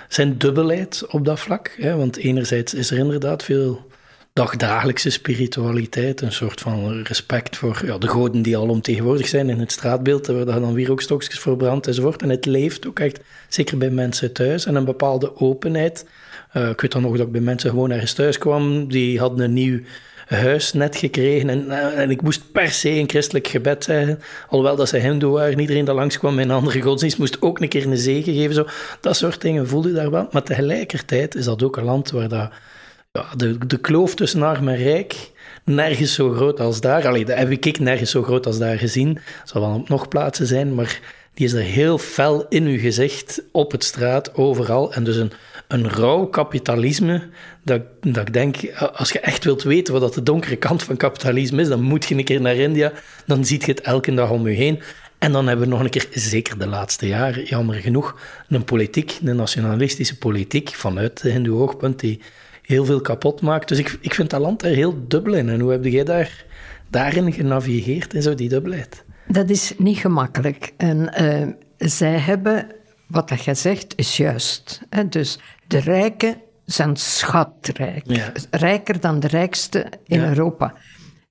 zijn 0.07 0.37
dubbelheid 0.37 1.05
op 1.07 1.25
dat 1.25 1.39
vlak. 1.39 1.75
Hè? 1.77 1.95
Want 1.95 2.17
enerzijds 2.17 2.73
is 2.73 2.91
er 2.91 2.97
inderdaad 2.97 3.43
veel 3.43 3.89
dagdagelijkse 4.33 5.09
spiritualiteit, 5.09 6.21
een 6.21 6.31
soort 6.31 6.61
van 6.61 7.01
respect 7.03 7.57
voor 7.57 7.81
ja, 7.85 7.97
de 7.97 8.07
goden 8.07 8.41
die 8.41 8.57
al 8.57 8.69
omtegenwoordig 8.69 9.27
zijn 9.27 9.49
in 9.49 9.59
het 9.59 9.71
straatbeeld, 9.71 10.27
waar 10.27 10.45
dan 10.45 10.73
weer 10.73 10.91
ook 10.91 11.01
stokjes 11.01 11.39
voor 11.39 11.57
brand 11.57 11.87
enzovoort. 11.87 12.21
En 12.21 12.29
het 12.29 12.45
leeft 12.45 12.87
ook 12.87 12.99
echt, 12.99 13.19
zeker 13.49 13.77
bij 13.77 13.89
mensen 13.89 14.33
thuis, 14.33 14.65
en 14.65 14.75
een 14.75 14.85
bepaalde 14.85 15.35
openheid. 15.35 16.05
Uh, 16.53 16.69
ik 16.69 16.81
weet 16.81 16.91
dan 16.91 17.01
nog 17.01 17.17
dat 17.17 17.25
ik 17.25 17.31
bij 17.31 17.41
mensen 17.41 17.69
gewoon 17.69 17.91
ergens 17.91 18.13
thuis 18.13 18.37
kwam, 18.37 18.87
die 18.87 19.19
hadden 19.19 19.39
een 19.39 19.53
nieuw 19.53 19.79
huis 20.27 20.73
net 20.73 20.95
gekregen 20.95 21.49
en, 21.49 21.71
eh, 21.71 21.99
en 21.99 22.09
ik 22.09 22.21
moest 22.21 22.51
per 22.51 22.69
se 22.69 22.89
een 22.89 23.09
christelijk 23.09 23.47
gebed 23.47 23.83
zeggen, 23.83 24.19
alhoewel 24.47 24.75
dat 24.75 24.89
ze 24.89 24.97
hindoe 24.97 25.31
waren, 25.31 25.59
iedereen 25.59 25.85
dat 25.85 25.95
langskwam 25.95 26.35
met 26.35 26.45
een 26.45 26.51
andere 26.51 26.81
godsdienst 26.81 27.17
moest 27.17 27.41
ook 27.41 27.59
een 27.59 27.69
keer 27.69 27.87
een 27.87 27.97
zegen 27.97 28.33
geven, 28.33 28.53
zo. 28.53 28.67
dat 29.01 29.15
soort 29.15 29.41
dingen 29.41 29.67
voelde 29.67 29.93
daar 29.93 30.11
wel, 30.11 30.27
maar 30.31 30.43
tegelijkertijd 30.43 31.35
is 31.35 31.45
dat 31.45 31.63
ook 31.63 31.77
een 31.77 31.83
land 31.83 32.11
waar 32.11 32.29
dat 32.29 32.51
ja, 33.11 33.35
de, 33.35 33.67
de 33.67 33.77
kloof 33.77 34.15
tussen 34.15 34.43
arm 34.43 34.67
en 34.67 34.77
rijk 34.77 35.31
nergens 35.63 36.13
zo 36.13 36.31
groot 36.31 36.59
als 36.59 36.81
daar. 36.81 37.07
Allee, 37.07 37.25
dat 37.25 37.37
heb 37.37 37.49
ik 37.49 37.79
nergens 37.79 38.11
zo 38.11 38.23
groot 38.23 38.45
als 38.45 38.57
daar 38.57 38.77
gezien. 38.77 39.19
Zal 39.43 39.61
wel 39.61 39.75
op 39.75 39.89
nog 39.89 40.07
plaatsen 40.07 40.47
zijn, 40.47 40.73
maar 40.75 40.99
die 41.33 41.45
is 41.45 41.53
er 41.53 41.61
heel 41.61 41.97
fel 41.97 42.45
in 42.47 42.65
uw 42.65 42.79
gezicht, 42.79 43.41
op 43.51 43.71
het 43.71 43.83
straat, 43.83 44.35
overal. 44.35 44.93
En 44.93 45.03
dus 45.03 45.15
een, 45.15 45.31
een 45.67 45.89
rauw 45.89 46.25
kapitalisme, 46.25 47.29
dat, 47.63 47.81
dat 48.01 48.27
ik 48.27 48.33
denk, 48.33 48.57
als 48.93 49.11
je 49.11 49.19
echt 49.19 49.43
wilt 49.43 49.63
weten 49.63 49.93
wat 49.93 50.01
dat 50.01 50.13
de 50.13 50.23
donkere 50.23 50.55
kant 50.55 50.83
van 50.83 50.97
kapitalisme 50.97 51.61
is, 51.61 51.67
dan 51.67 51.81
moet 51.81 52.05
je 52.05 52.15
een 52.15 52.23
keer 52.23 52.41
naar 52.41 52.55
India, 52.55 52.91
dan 53.25 53.45
ziet 53.45 53.65
je 53.65 53.71
het 53.71 53.81
elke 53.81 54.13
dag 54.13 54.29
om 54.29 54.47
je 54.47 54.55
heen. 54.55 54.81
En 55.17 55.31
dan 55.31 55.47
hebben 55.47 55.65
we 55.65 55.71
nog 55.71 55.83
een 55.83 55.89
keer, 55.89 56.07
zeker 56.11 56.59
de 56.59 56.67
laatste 56.67 57.07
jaren, 57.07 57.43
jammer 57.43 57.75
genoeg, 57.75 58.19
een 58.47 58.63
politiek, 58.63 59.19
een 59.23 59.35
nationalistische 59.35 60.17
politiek, 60.17 60.69
vanuit 60.69 61.21
de 61.21 61.29
hindoe-oogpunt, 61.29 61.99
die 61.99 62.21
heel 62.71 62.85
veel 62.85 63.01
kapot 63.01 63.41
maakt. 63.41 63.67
Dus 63.67 63.79
ik, 63.79 63.97
ik 64.01 64.13
vind 64.13 64.29
dat 64.29 64.41
land 64.41 64.59
daar 64.59 64.71
heel 64.71 65.07
dubbel 65.07 65.33
in. 65.33 65.49
En 65.49 65.59
hoe 65.59 65.71
heb 65.71 65.83
jij 65.83 66.03
daar, 66.03 66.45
daarin 66.89 67.33
genavigeerd, 67.33 68.13
in 68.13 68.21
zo 68.21 68.35
die 68.35 68.49
dubbelheid? 68.49 69.03
Dat 69.27 69.49
is 69.49 69.73
niet 69.77 69.97
gemakkelijk. 69.97 70.73
En 70.77 71.13
uh, 71.21 71.87
zij 71.89 72.17
hebben, 72.17 72.67
wat 73.07 73.29
dat 73.29 73.43
jij 73.43 73.55
zegt, 73.55 73.93
is 73.95 74.17
juist. 74.17 74.81
Hè? 74.89 75.07
Dus 75.07 75.39
de 75.67 75.79
rijken 75.79 76.35
zijn 76.65 76.95
schatrijk. 76.95 78.03
Rijker 78.51 78.99
dan 78.99 79.19
de 79.19 79.27
rijkste 79.27 79.85
in 80.05 80.23
Europa. 80.23 80.73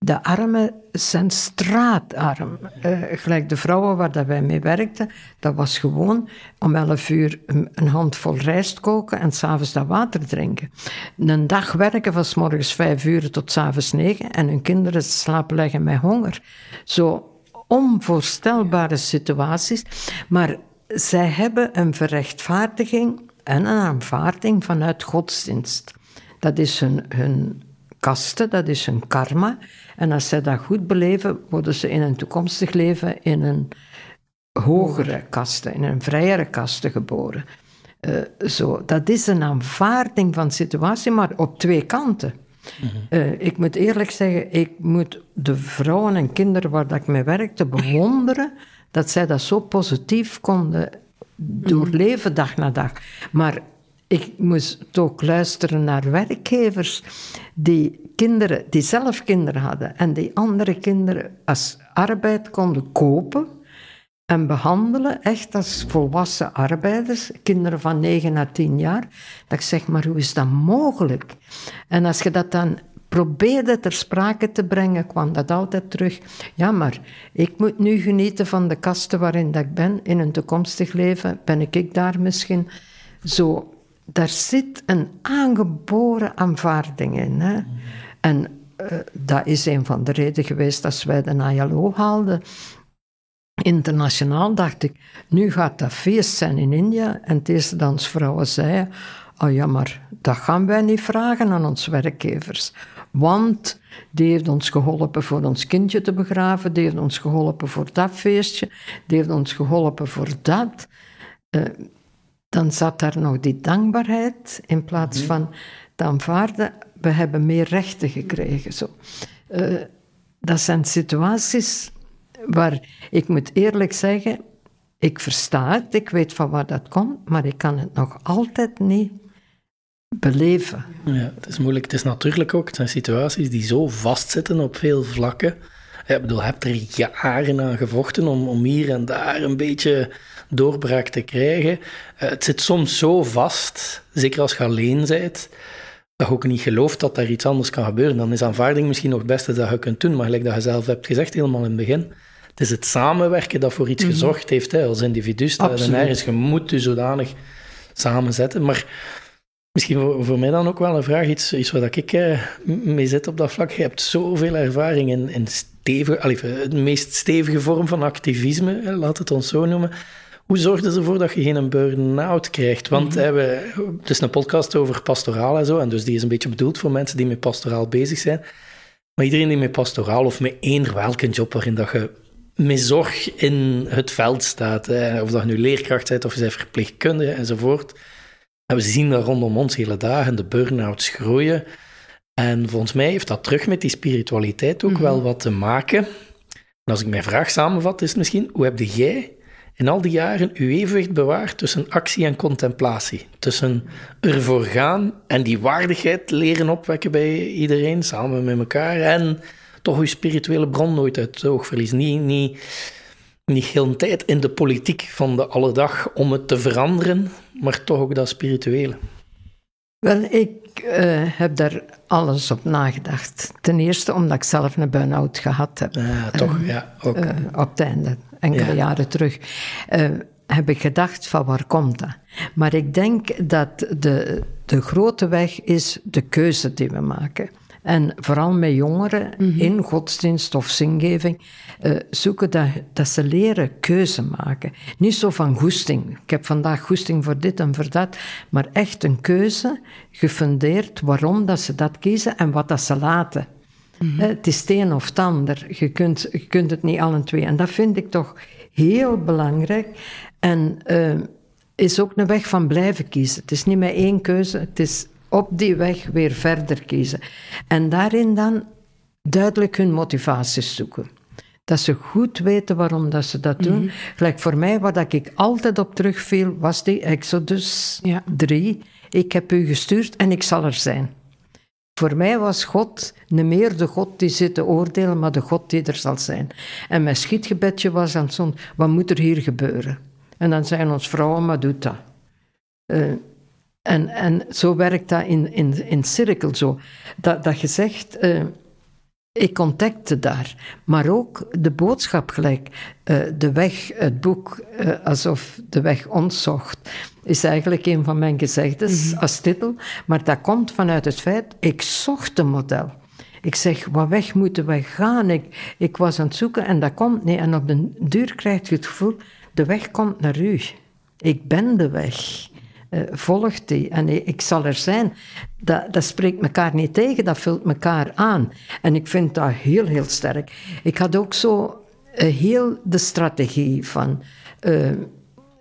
De 0.05 0.23
armen 0.23 0.75
zijn 0.93 1.31
straatarm. 1.31 2.59
Uh, 2.87 2.99
gelijk 3.11 3.49
de 3.49 3.57
vrouwen 3.57 3.97
waar 3.97 4.13
dat 4.13 4.27
wij 4.27 4.43
mee 4.43 4.61
werkten, 4.61 5.11
dat 5.39 5.55
was 5.55 5.79
gewoon 5.79 6.29
om 6.59 6.75
11 6.75 7.09
uur 7.09 7.41
een 7.75 7.89
handvol 7.89 8.37
rijst 8.37 8.81
koken 8.81 9.21
en 9.21 9.33
s'avonds 9.33 9.73
dat 9.73 9.87
water 9.87 10.27
drinken. 10.27 10.71
Een 11.19 11.47
dag 11.47 11.73
werken 11.73 12.13
van 12.13 12.25
s 12.25 12.35
morgens 12.35 12.73
5 12.73 13.05
uur 13.05 13.31
tot 13.31 13.53
s 13.53 13.57
avonds 13.57 13.93
9 13.93 14.31
en 14.31 14.49
hun 14.49 14.63
kinderen 14.63 15.03
slapen 15.03 15.57
leggen 15.57 15.83
met 15.83 15.99
honger. 15.99 16.43
Zo 16.85 17.31
onvoorstelbare 17.67 18.97
situaties. 18.97 19.85
Maar 20.29 20.57
zij 20.89 21.27
hebben 21.27 21.79
een 21.79 21.95
verrechtvaardiging 21.95 23.31
en 23.43 23.65
een 23.65 23.79
aanvaarding 23.79 24.65
vanuit 24.65 25.03
godsdienst. 25.03 25.95
Dat 26.39 26.59
is 26.59 26.81
hun, 26.81 27.05
hun 27.09 27.63
kasten, 28.01 28.51
dat 28.51 28.69
is 28.69 28.87
hun 28.87 29.07
karma. 29.07 29.59
En 29.97 30.13
als 30.13 30.29
zij 30.29 30.41
dat 30.41 30.61
goed 30.61 30.87
beleven, 30.87 31.39
worden 31.49 31.75
ze 31.75 31.91
in 31.91 32.03
een 32.03 32.17
toekomstig 32.17 32.73
leven 32.73 33.23
in 33.23 33.43
een 33.43 33.69
hogere 34.53 35.23
kasten, 35.31 35.75
in 35.75 35.83
een 35.83 36.03
vrijere 36.03 36.45
kasten 36.45 36.91
geboren. 36.91 37.45
Uh, 38.01 38.49
zo, 38.49 38.83
dat 38.87 39.09
is 39.09 39.27
een 39.27 39.43
aanvaarding 39.43 40.35
van 40.35 40.51
situatie, 40.51 41.13
maar 41.13 41.31
op 41.37 41.59
twee 41.59 41.87
kanten. 41.87 42.35
Uh, 43.11 43.41
ik 43.41 43.59
moet 43.59 43.75
eerlijk 43.75 44.11
zeggen, 44.11 44.53
ik 44.53 44.71
moet 44.79 45.21
de 45.33 45.57
vrouwen 45.57 46.17
en 46.17 46.33
kinderen 46.33 46.71
waar 46.71 46.87
dat 46.87 46.99
ik 46.99 47.07
mee 47.07 47.23
werkte 47.23 47.67
bewonderen 47.67 48.53
dat 48.91 49.11
zij 49.11 49.27
dat 49.27 49.41
zo 49.41 49.61
positief 49.61 50.41
konden 50.41 50.91
doorleven 51.37 52.35
dag 52.35 52.57
na 52.57 52.71
dag. 52.71 52.93
Maar 53.31 53.63
ik 54.11 54.33
moest 54.37 54.99
ook 54.99 55.23
luisteren 55.23 55.85
naar 55.85 56.11
werkgevers 56.11 57.03
die 57.55 58.13
kinderen, 58.17 58.65
die 58.71 58.83
zelf 58.83 59.25
kinderen 59.25 59.63
hadden 59.63 59.97
en 59.97 60.13
die 60.13 60.31
andere 60.35 60.79
kinderen 60.79 61.37
als 61.45 61.79
arbeid 61.93 62.51
konden 62.51 62.93
kopen 62.93 63.47
en 64.27 64.47
behandelen, 64.47 65.23
echt 65.23 65.55
als 65.55 65.85
volwassen 65.89 66.53
arbeiders, 66.55 67.31
kinderen 67.43 67.81
van 67.81 68.01
9 68.01 68.37
à 68.37 68.47
10 68.53 68.79
jaar. 68.79 69.09
Dat 69.49 69.59
ik 69.59 69.65
zeg, 69.65 69.87
maar 69.87 70.07
hoe 70.07 70.17
is 70.17 70.35
dat 70.35 70.51
mogelijk? 70.51 71.37
En 71.89 72.05
als 72.05 72.23
je 72.23 72.31
dat 72.31 72.51
dan 72.51 72.79
probeerde 73.09 73.81
ter 73.81 73.93
sprake 73.93 74.53
te 74.53 74.65
brengen, 74.65 75.07
kwam 75.07 75.33
dat 75.33 75.51
altijd 75.51 75.91
terug. 75.91 76.21
Ja, 76.55 76.71
maar 76.71 77.01
ik 77.33 77.53
moet 77.57 77.79
nu 77.79 77.97
genieten 77.97 78.47
van 78.47 78.69
de 78.69 78.77
kasten 78.77 79.19
waarin 79.19 79.51
dat 79.51 79.65
ik 79.65 79.75
ben. 79.75 80.01
In 80.03 80.19
een 80.19 80.33
toekomstig 80.33 80.93
leven 80.93 81.41
ben 81.45 81.61
ik 81.61 81.95
daar 81.95 82.21
misschien 82.21 82.69
zo. 83.25 83.75
Daar 84.13 84.29
zit 84.29 84.83
een 84.87 85.09
aangeboren 85.23 86.37
aanvaarding 86.37 87.19
in. 87.21 87.41
Hè? 87.41 87.61
En 88.21 88.61
uh, 88.79 88.99
dat 89.13 89.47
is 89.47 89.67
een 89.67 89.85
van 89.85 90.05
de 90.05 90.13
redenen 90.13 90.45
geweest 90.45 90.83
dat 90.83 91.03
wij 91.03 91.23
de 91.23 91.31
ILO 91.31 91.93
haalden. 91.95 92.43
Internationaal 93.63 94.55
dacht 94.55 94.83
ik, 94.83 94.93
nu 95.29 95.51
gaat 95.51 95.79
dat 95.79 95.93
feest 95.93 96.35
zijn 96.35 96.59
in 96.59 96.73
India. 96.73 97.21
En 97.23 97.43
deze 97.43 97.77
dansvrouwen 97.77 98.47
zeiden, 98.47 98.93
oh 99.39 99.53
ja, 99.53 99.67
maar 99.67 100.09
dat 100.11 100.37
gaan 100.37 100.67
wij 100.67 100.83
niet 100.83 101.01
vragen 101.01 101.53
aan 101.53 101.65
onze 101.65 101.91
werkgevers. 101.91 102.73
Want 103.11 103.81
die 104.11 104.31
heeft 104.31 104.49
ons 104.49 104.71
geholpen 104.71 105.23
voor 105.23 105.43
ons 105.43 105.67
kindje 105.67 106.01
te 106.01 106.13
begraven, 106.13 106.73
die 106.73 106.85
heeft 106.85 106.99
ons 106.99 107.19
geholpen 107.19 107.69
voor 107.69 107.89
dat 107.93 108.11
feestje, 108.11 108.71
die 109.07 109.17
heeft 109.17 109.31
ons 109.31 109.53
geholpen 109.53 110.09
voor 110.09 110.29
dat. 110.43 110.89
Uh, 111.51 111.63
dan 112.51 112.73
zat 112.73 112.99
daar 112.99 113.19
nog 113.19 113.41
die 113.41 113.57
dankbaarheid 113.61 114.61
in 114.67 114.85
plaats 114.85 115.19
mhm. 115.19 115.27
van 115.27 115.55
te 115.95 116.05
aanvaarden, 116.05 116.73
we 117.01 117.09
hebben 117.09 117.47
meer 117.47 117.69
rechten 117.69 118.09
gekregen. 118.09 118.73
Zo. 118.73 118.89
Uh, 119.51 119.83
dat 120.41 120.61
zijn 120.61 120.85
situaties 120.85 121.93
waar 122.47 122.89
ik 123.11 123.29
moet 123.29 123.51
eerlijk 123.53 123.93
zeggen, 123.93 124.41
ik 124.99 125.21
versta 125.21 125.73
het, 125.73 125.95
ik 125.95 126.09
weet 126.09 126.33
van 126.33 126.51
waar 126.51 126.67
dat 126.67 126.89
komt, 126.89 127.29
maar 127.29 127.47
ik 127.47 127.59
kan 127.59 127.79
het 127.79 127.95
nog 127.95 128.19
altijd 128.23 128.79
niet 128.79 129.13
beleven. 130.17 130.85
Ja, 131.05 131.33
het 131.35 131.47
is 131.47 131.59
moeilijk. 131.59 131.85
Het 131.85 131.95
is 131.95 132.03
natuurlijk 132.03 132.55
ook, 132.55 132.67
het 132.67 132.77
zijn 132.77 132.89
situaties 132.89 133.51
die 133.51 133.63
zo 133.63 133.89
vastzitten 133.89 134.61
op 134.61 134.77
veel 134.77 135.03
vlakken. 135.03 135.57
Ik 136.07 136.21
bedoel, 136.21 136.39
je 136.39 136.45
hebt 136.45 136.65
er 136.65 136.75
jaren 136.75 137.61
aan 137.61 137.77
gevochten 137.77 138.27
om, 138.27 138.49
om 138.49 138.65
hier 138.65 138.91
en 138.91 139.05
daar 139.05 139.43
een 139.43 139.57
beetje 139.57 140.11
doorbraak 140.51 141.09
te 141.09 141.21
krijgen. 141.21 141.79
Eh, 142.17 142.29
het 142.29 142.45
zit 142.45 142.61
soms 142.61 142.99
zo 142.99 143.23
vast, 143.23 144.03
zeker 144.13 144.41
als 144.41 144.57
je 144.57 144.65
alleen 144.65 145.07
bent, 145.07 145.49
dat 146.17 146.29
je 146.29 146.35
ook 146.35 146.47
niet 146.47 146.61
gelooft 146.61 147.01
dat 147.01 147.19
er 147.19 147.31
iets 147.31 147.47
anders 147.47 147.71
kan 147.71 147.85
gebeuren. 147.85 148.17
Dan 148.17 148.33
is 148.33 148.43
aanvaarding 148.43 148.87
misschien 148.87 149.11
nog 149.11 149.19
het 149.19 149.29
beste 149.29 149.53
dat 149.53 149.71
je 149.71 149.79
kunt 149.79 150.01
doen. 150.01 150.17
Maar 150.17 150.25
gelijk 150.25 150.45
dat 150.45 150.55
je 150.55 150.61
zelf 150.61 150.87
hebt 150.87 151.07
gezegd, 151.07 151.35
helemaal 151.35 151.61
in 151.61 151.67
het 151.67 151.77
begin, 151.77 152.13
het 152.51 152.61
is 152.61 152.71
het 152.71 152.87
samenwerken 152.87 153.61
dat 153.61 153.73
voor 153.73 153.89
iets 153.89 154.03
mhm. 154.03 154.13
gezorgd 154.13 154.51
heeft. 154.51 154.73
Hè, 154.73 154.85
als 154.85 155.01
individu 155.01 155.51
en 155.59 155.95
ergens, 155.95 156.25
je 156.25 156.33
moet 156.33 156.71
je 156.71 156.79
zodanig 156.79 157.33
samenzetten. 157.93 158.63
Maar 158.63 158.85
Misschien 159.73 160.25
voor, 160.25 160.39
mij 160.39 160.51
dan 160.51 160.69
ook 160.69 160.79
wel 160.79 160.97
een 160.97 161.03
vraag, 161.03 161.27
iets, 161.27 161.53
iets 161.53 161.71
waar 161.71 161.97
ik 161.97 162.13
eh, 162.13 162.41
mee 162.65 163.07
zit 163.07 163.27
op 163.27 163.37
dat 163.37 163.53
vlak. 163.53 163.71
Je 163.71 163.83
hebt 163.83 164.01
zoveel 164.01 164.57
ervaring 164.57 165.11
in, 165.11 165.29
in 165.29 165.47
stevige, 165.47 166.21
allee, 166.21 166.69
de 166.69 166.77
meest 166.77 167.15
stevige 167.15 167.61
vorm 167.61 167.89
van 167.89 168.03
activisme, 168.03 168.97
laat 168.97 169.19
het 169.19 169.31
ons 169.31 169.49
zo 169.49 169.65
noemen. 169.65 169.91
Hoe 170.51 170.59
zorg 170.59 170.81
je 170.81 170.87
ervoor 170.87 171.19
dat 171.19 171.33
je 171.33 171.43
geen 171.43 171.69
burn-out 171.69 172.51
krijgt? 172.51 172.89
Want 172.89 173.15
mm 173.15 173.33
we, 173.33 173.73
het 174.01 174.11
is 174.11 174.21
een 174.21 174.31
podcast 174.31 174.77
over 174.77 175.03
pastoraal 175.03 175.59
en 175.59 175.67
zo, 175.67 175.79
en 175.79 175.89
dus 175.89 176.05
die 176.05 176.15
is 176.15 176.23
een 176.23 176.29
beetje 176.29 176.49
bedoeld 176.49 176.79
voor 176.79 176.91
mensen 176.91 177.17
die 177.17 177.27
met 177.27 177.41
pastoraal 177.41 177.89
bezig 177.89 178.19
zijn. 178.19 178.41
Maar 179.15 179.25
iedereen 179.25 179.49
die 179.49 179.57
met 179.57 179.73
pastoraal 179.73 180.25
of 180.25 180.41
met 180.41 180.55
één 180.61 180.95
welke 180.95 181.29
job 181.29 181.53
waarin 181.53 181.75
dat 181.75 181.91
je 181.93 182.11
met 182.55 182.81
zorg 182.81 183.35
in 183.35 183.87
het 183.89 184.11
veld 184.11 184.43
staat, 184.43 184.87
hè, 184.87 185.23
of 185.23 185.31
dat 185.31 185.41
je 185.41 185.47
nu 185.47 185.59
leerkracht 185.59 186.09
bent 186.09 186.25
of 186.25 186.35
je 186.35 186.41
bent 186.41 186.53
verpleegkundige 186.53 187.33
enzovoort 187.33 187.93
en 188.67 188.77
we 188.77 188.83
zien 188.83 189.11
dat 189.11 189.25
rondom 189.25 189.59
ons 189.59 189.77
hele 189.77 189.97
dagen 189.97 190.37
de 190.37 190.45
burn-outs 190.45 191.09
groeien. 191.09 191.65
En 192.35 192.69
volgens 192.69 192.93
mij 192.93 193.11
heeft 193.11 193.29
dat 193.29 193.45
terug 193.45 193.67
met 193.67 193.81
die 193.81 193.91
spiritualiteit 193.91 194.85
ook 194.85 194.99
wel 194.99 195.17
mhm. 195.17 195.25
wat 195.25 195.41
te 195.41 195.51
maken. 195.51 195.99
En 196.85 196.93
als 196.93 197.01
ik 197.01 197.07
mijn 197.07 197.23
vraag 197.23 197.51
samenvat, 197.51 198.03
is 198.03 198.09
het 198.09 198.19
misschien: 198.19 198.51
hoe 198.53 198.65
heb 198.65 198.79
jij 198.79 199.39
in 199.81 199.89
al 199.89 200.01
die 200.01 200.11
jaren 200.11 200.51
uw 200.55 200.69
evenwicht 200.69 201.13
bewaard 201.13 201.59
tussen 201.59 201.89
actie 201.89 202.25
en 202.25 202.37
contemplatie? 202.37 203.27
Tussen 203.39 203.85
ervoor 204.21 204.65
gaan 204.65 205.13
en 205.27 205.43
die 205.43 205.59
waardigheid 205.59 206.31
leren 206.31 206.69
opwekken 206.69 207.11
bij 207.11 207.47
iedereen, 207.47 208.03
samen 208.03 208.45
met 208.45 208.59
elkaar, 208.59 209.01
en 209.01 209.41
toch 209.83 209.99
uw 209.99 210.07
spirituele 210.07 210.69
bron 210.69 210.95
nooit 210.95 211.19
uit 211.19 211.35
het 211.35 211.45
oog 211.45 211.67
verliezen. 211.67 211.97
Niet, 211.97 212.21
niet, 212.21 212.59
niet 213.45 213.65
heel 213.65 213.85
een 213.85 213.97
tijd 213.97 214.25
in 214.25 214.41
de 214.41 214.51
politiek 214.51 215.03
van 215.03 215.37
de 215.37 215.47
alledag 215.47 216.11
om 216.15 216.33
het 216.33 216.49
te 216.49 216.59
veranderen, 216.59 217.31
maar 217.61 217.85
toch 217.85 217.99
ook 217.99 218.15
dat 218.15 218.29
spirituele. 218.29 218.97
Wel, 219.99 220.23
ik 220.31 220.83
uh, 220.85 221.23
heb 221.27 221.57
daar 221.57 221.83
alles 222.07 222.51
op 222.51 222.65
nagedacht. 222.65 223.53
Ten 223.61 223.81
eerste 223.81 224.15
omdat 224.15 224.37
ik 224.37 224.45
zelf 224.45 224.77
een 224.77 224.91
burn-out 224.91 225.39
gehad 225.39 225.79
heb. 225.79 225.95
Ja, 225.95 226.31
toch, 226.31 226.59
uh, 226.59 226.69
ja. 226.69 226.95
Ook. 227.03 227.17
Uh, 227.17 227.31
op 227.55 227.71
het 227.71 227.81
einde, 227.81 228.17
enkele 228.41 228.75
jaren 228.75 229.09
terug. 229.09 229.39
heb 230.47 230.69
ik 230.69 230.81
gedacht 230.81 231.27
van 231.27 231.45
waar 231.45 231.65
komt 231.67 231.99
dat? 231.99 232.17
Maar 232.55 232.75
ik 232.75 232.95
denk 232.95 233.49
dat 233.49 233.79
de, 233.99 234.43
de 234.65 234.81
grote 234.81 235.29
weg 235.29 235.63
is 235.63 235.99
de 236.03 236.21
keuze 236.21 236.75
die 236.75 236.89
we 236.89 237.01
maken. 237.01 237.51
En 237.83 238.13
vooral 238.17 238.53
met 238.53 238.75
jongeren 238.75 239.35
mhm. 239.39 239.61
in 239.61 239.83
godsdienst 239.83 240.55
of 240.55 240.69
zingeving 240.69 241.41
uh, 241.83 241.97
zoeken 242.11 242.51
dat, 242.51 242.69
dat 242.93 243.09
ze 243.09 243.25
leren 243.25 243.81
keuze 243.81 244.23
maken. 244.23 244.73
Niet 244.99 245.15
zo 245.15 245.31
van 245.31 245.55
goesting. 245.55 246.19
Ik 246.23 246.31
heb 246.31 246.47
vandaag 246.47 246.81
goesting 246.81 247.25
voor 247.25 247.39
dit 247.39 247.61
en 247.61 247.75
voor 247.75 247.91
dat. 247.91 248.17
Maar 248.49 248.67
echt 248.73 249.05
een 249.05 249.21
keuze, 249.21 249.81
gefundeerd 250.11 251.01
waarom 251.01 251.47
dat 251.47 251.61
ze 251.61 251.75
dat 251.75 251.99
kiezen 251.99 252.37
en 252.37 252.51
wat 252.51 252.69
dat 252.69 252.81
ze 252.81 252.97
laten. 252.97 253.47
Mm 254.05 254.19
Het 254.19 254.47
is 254.47 254.61
het 254.61 254.71
een 254.71 254.93
of 254.93 255.07
het 255.07 255.19
ander. 255.19 255.67
Je 255.69 255.89
kunt, 255.89 256.29
je 256.33 256.47
kunt 256.47 256.71
het 256.71 256.83
niet 256.83 257.01
alle 257.01 257.25
twee. 257.25 257.45
En 257.45 257.57
dat 257.57 257.71
vind 257.71 257.97
ik 257.97 258.11
toch 258.11 258.35
heel 258.73 259.19
belangrijk. 259.19 259.87
En 260.39 260.79
uh, 260.87 261.21
is 261.75 262.01
ook 262.01 262.13
een 262.15 262.27
weg 262.27 262.49
van 262.49 262.67
blijven 262.67 263.09
kiezen. 263.09 263.41
Het 263.41 263.51
is 263.51 263.65
niet 263.65 263.79
met 263.79 263.95
één 263.95 264.21
keuze. 264.21 264.59
Het 264.59 264.81
is 264.81 265.07
op 265.29 265.49
die 265.51 265.77
weg 265.77 266.07
weer 266.13 266.33
verder 266.33 266.85
kiezen. 266.85 267.21
En 267.67 267.89
daarin 267.89 268.35
dan 268.35 268.65
duidelijk 269.23 269.77
hun 269.77 269.93
motivaties 269.93 270.75
zoeken. 270.75 271.11
Dat 271.65 271.81
ze 271.81 271.95
goed 271.95 272.39
weten 272.39 272.77
waarom 272.77 273.11
dat 273.11 273.25
ze 273.25 273.41
dat 273.41 273.63
doen. 273.63 273.83
Mm 273.83 273.91
Gelijk 274.17 274.39
voor 274.39 274.57
mij, 274.57 274.81
wat 274.81 275.13
ik 275.13 275.33
altijd 275.35 275.79
op 275.79 275.95
terugviel, 275.95 276.57
was 276.59 276.85
die 276.85 277.01
Exodus 277.01 277.99
ja. 278.03 278.23
3. 278.37 278.81
Ik 279.09 279.33
heb 279.33 279.53
u 279.53 279.67
gestuurd 279.67 280.17
en 280.17 280.31
ik 280.31 280.43
zal 280.43 280.65
er 280.65 280.73
zijn. 280.73 281.11
Voor 282.01 282.17
mij 282.17 282.39
was 282.39 282.65
God 282.65 283.15
niet 283.29 283.45
meer 283.45 283.77
de 283.77 283.87
God 283.87 284.19
die 284.19 284.29
zit 284.29 284.55
te 284.55 284.65
oordelen, 284.65 285.19
maar 285.19 285.33
de 285.33 285.41
God 285.41 285.71
die 285.71 285.83
er 285.83 285.97
zal 285.97 286.19
zijn. 286.19 286.49
En 286.89 287.03
mijn 287.03 287.17
schietgebedje 287.17 287.91
was 287.91 288.13
dan 288.13 288.31
zo'n, 288.31 288.55
wat 288.77 288.89
moet 288.89 289.11
er 289.11 289.19
hier 289.19 289.43
gebeuren? 289.43 289.99
En 290.39 290.51
dan 290.51 290.65
zijn 290.65 290.91
ons 290.91 291.09
vrouwen, 291.09 291.45
maar 291.45 291.61
doet 291.61 291.83
dat. 291.83 291.95
Uh, 292.87 293.13
en, 293.83 294.09
en 294.09 294.43
zo 294.51 294.77
werkt 294.77 295.09
dat 295.09 295.27
in, 295.27 295.53
in, 295.53 295.87
in 295.87 296.05
cirkel 296.05 296.55
zo. 296.55 296.81
Dat, 297.17 297.45
dat 297.45 297.61
je 297.61 297.67
zegt, 297.67 298.25
uh, 298.25 298.45
ik 299.33 299.55
contacte 299.55 300.19
daar. 300.19 300.79
Maar 300.85 301.09
ook 301.09 301.49
de 301.59 301.71
boodschap 301.71 302.31
gelijk. 302.31 302.69
Uh, 303.05 303.19
de 303.39 303.53
weg, 303.53 303.91
het 303.95 304.21
boek, 304.21 304.65
alsof 305.05 305.61
de 305.69 305.81
weg 305.81 306.07
ons 306.07 306.43
zocht, 306.43 306.91
is 307.25 307.45
eigenlijk 307.45 307.87
een 307.87 308.05
van 308.05 308.19
mijn 308.19 308.39
gezegdes 308.39 309.05
mm 309.05 309.11
-hmm. 309.11 309.19
als 309.19 309.41
titel. 309.41 309.75
Maar 310.07 310.25
dat 310.25 310.41
komt 310.41 310.73
vanuit 310.73 311.05
het 311.05 311.21
feit, 311.21 311.45
ik 311.61 311.83
zocht 311.83 312.39
een 312.39 312.49
model. 312.49 312.91
Ik 313.43 313.55
zeg, 313.55 313.87
wat 313.93 314.09
weg 314.09 314.35
moeten 314.35 314.67
wij 314.67 314.83
gaan? 314.83 315.31
Ik, 315.31 315.75
ik 315.79 315.97
was 315.97 316.19
aan 316.21 316.27
het 316.27 316.37
zoeken 316.37 316.67
en 316.67 316.81
dat 316.81 316.95
komt 316.95 317.25
niet. 317.25 317.39
En 317.39 317.55
op 317.55 317.69
de 317.69 317.89
duur 317.99 318.35
krijg 318.35 318.69
je 318.69 318.75
het 318.75 318.87
gevoel, 318.87 319.17
de 319.53 319.65
weg 319.65 319.91
komt 319.91 320.21
naar 320.21 320.39
u. 320.39 320.61
Ik 321.19 321.49
ben 321.49 321.77
de 321.77 321.91
weg 321.91 322.49
uh, 322.91 323.01
volgt 323.11 323.69
die 323.69 323.89
en 323.89 324.27
ik 324.27 324.41
zal 324.41 324.65
er 324.65 324.75
zijn. 324.75 325.13
Dat, 325.61 325.93
dat 325.93 326.05
spreekt 326.05 326.43
elkaar 326.43 326.75
niet 326.75 326.95
tegen, 326.95 327.25
dat 327.25 327.39
vult 327.39 327.65
elkaar 327.65 328.13
aan. 328.15 328.53
En 328.83 328.95
ik 328.95 329.07
vind 329.07 329.35
dat 329.35 329.51
heel, 329.51 329.87
heel 329.87 330.05
sterk. 330.05 330.53
Ik 330.83 330.99
had 330.99 331.17
ook 331.17 331.35
zo 331.35 331.81
heel 332.11 332.79
de 332.85 332.99
strategie 332.99 333.87
van. 333.87 334.23
eh, 334.61 334.91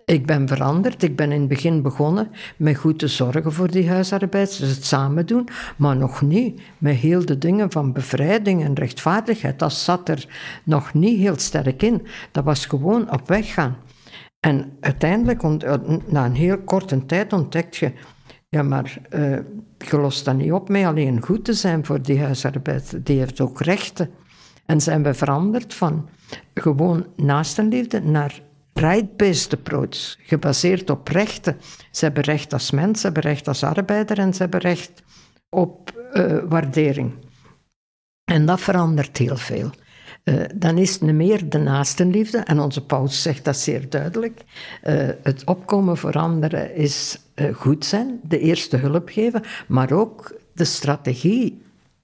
ik 0.10 0.26
ben 0.26 0.48
veranderd. 0.48 1.04
Ik 1.04 1.16
ben 1.16 1.32
in 1.32 1.40
het 1.40 1.50
begin 1.50 1.82
begonnen 1.82 2.32
met 2.58 2.78
goed 2.78 3.00
te 3.00 3.08
zorgen 3.08 3.54
voor 3.54 3.72
die 3.72 3.90
huisarbeiders, 3.90 4.58
dus 4.58 4.76
het 4.76 4.86
samen 4.86 5.26
doen. 5.26 5.48
Maar 5.78 5.98
nog 5.98 6.22
niet 6.22 6.62
met 6.78 6.96
heel 6.96 7.26
de 7.26 7.38
dingen 7.38 7.72
van 7.72 7.94
bevrijding 7.94 8.64
en 8.64 8.74
rechtvaardigheid. 8.74 9.60
Dat 9.60 9.74
zat 9.74 10.10
er 10.10 10.28
nog 10.64 10.94
niet 10.94 11.20
heel 11.20 11.38
sterk 11.38 11.84
in. 11.84 12.08
Dat 12.32 12.44
was 12.44 12.66
gewoon 12.66 13.12
op 13.12 13.28
weg 13.28 13.54
gaan. 13.54 13.78
En 14.40 14.78
uiteindelijk, 14.80 15.44
eh, 15.44 15.74
na 16.06 16.26
een 16.26 16.36
heel 16.36 16.58
korte 16.58 17.06
tijd, 17.06 17.34
ontdekt 17.34 17.76
je... 17.76 17.92
Ja, 18.50 18.64
maar 18.64 18.98
eh, 19.10 19.32
je 19.78 19.98
lost 19.98 20.26
dat 20.26 20.36
niet 20.36 20.52
op 20.52 20.70
met 20.70 20.86
alleen 20.86 21.24
goed 21.24 21.46
te 21.46 21.54
zijn 21.54 21.86
voor 21.86 22.02
die 22.02 22.20
huisarbeid. 22.20 23.06
Die 23.06 23.20
heeft 23.20 23.42
ook 23.42 23.62
rechten. 23.62 24.10
En 24.66 24.82
zijn 24.82 25.04
we 25.04 25.14
veranderd 25.14 25.74
van 25.74 26.10
gewoon 26.54 27.06
naastenliefde 27.16 28.02
naar 28.02 28.42
right-based 28.80 29.54
approach, 29.54 30.16
gebaseerd 30.24 30.90
op 30.90 31.08
rechten. 31.08 31.58
Ze 31.92 32.06
hebben 32.06 32.24
recht 32.24 32.54
als 32.54 32.72
mens, 32.72 33.00
ze 33.00 33.06
hebben 33.06 33.24
recht 33.24 33.48
als 33.48 33.64
arbeider 33.64 34.20
en 34.20 34.34
ze 34.34 34.42
hebben 34.42 34.60
recht 34.60 35.04
op 35.50 35.92
eh, 36.12 36.38
waardering. 36.48 37.14
En 38.24 38.46
dat 38.46 38.62
verandert 38.62 39.18
heel 39.18 39.38
veel. 39.38 39.70
Eh, 40.24 40.36
dan 40.56 40.78
is 40.78 40.92
het 40.92 41.02
meer 41.02 41.50
de 41.50 41.58
naastenliefde, 41.58 42.38
en 42.38 42.60
onze 42.60 42.86
paus 42.86 43.22
zegt 43.22 43.46
dat 43.46 43.58
zeer 43.58 43.90
duidelijk. 43.90 44.42
Eh, 44.82 45.08
het 45.24 45.44
opkomen 45.46 45.98
voor 45.98 46.14
anderen 46.14 46.76
is 46.76 47.20
goed 47.54 47.86
zijn, 47.86 48.20
de 48.24 48.40
eerste 48.40 48.78
hulp 48.78 49.10
geven, 49.10 49.44
maar 49.68 49.92
ook 49.92 50.40
de 50.54 50.66
strategie 50.66 51.62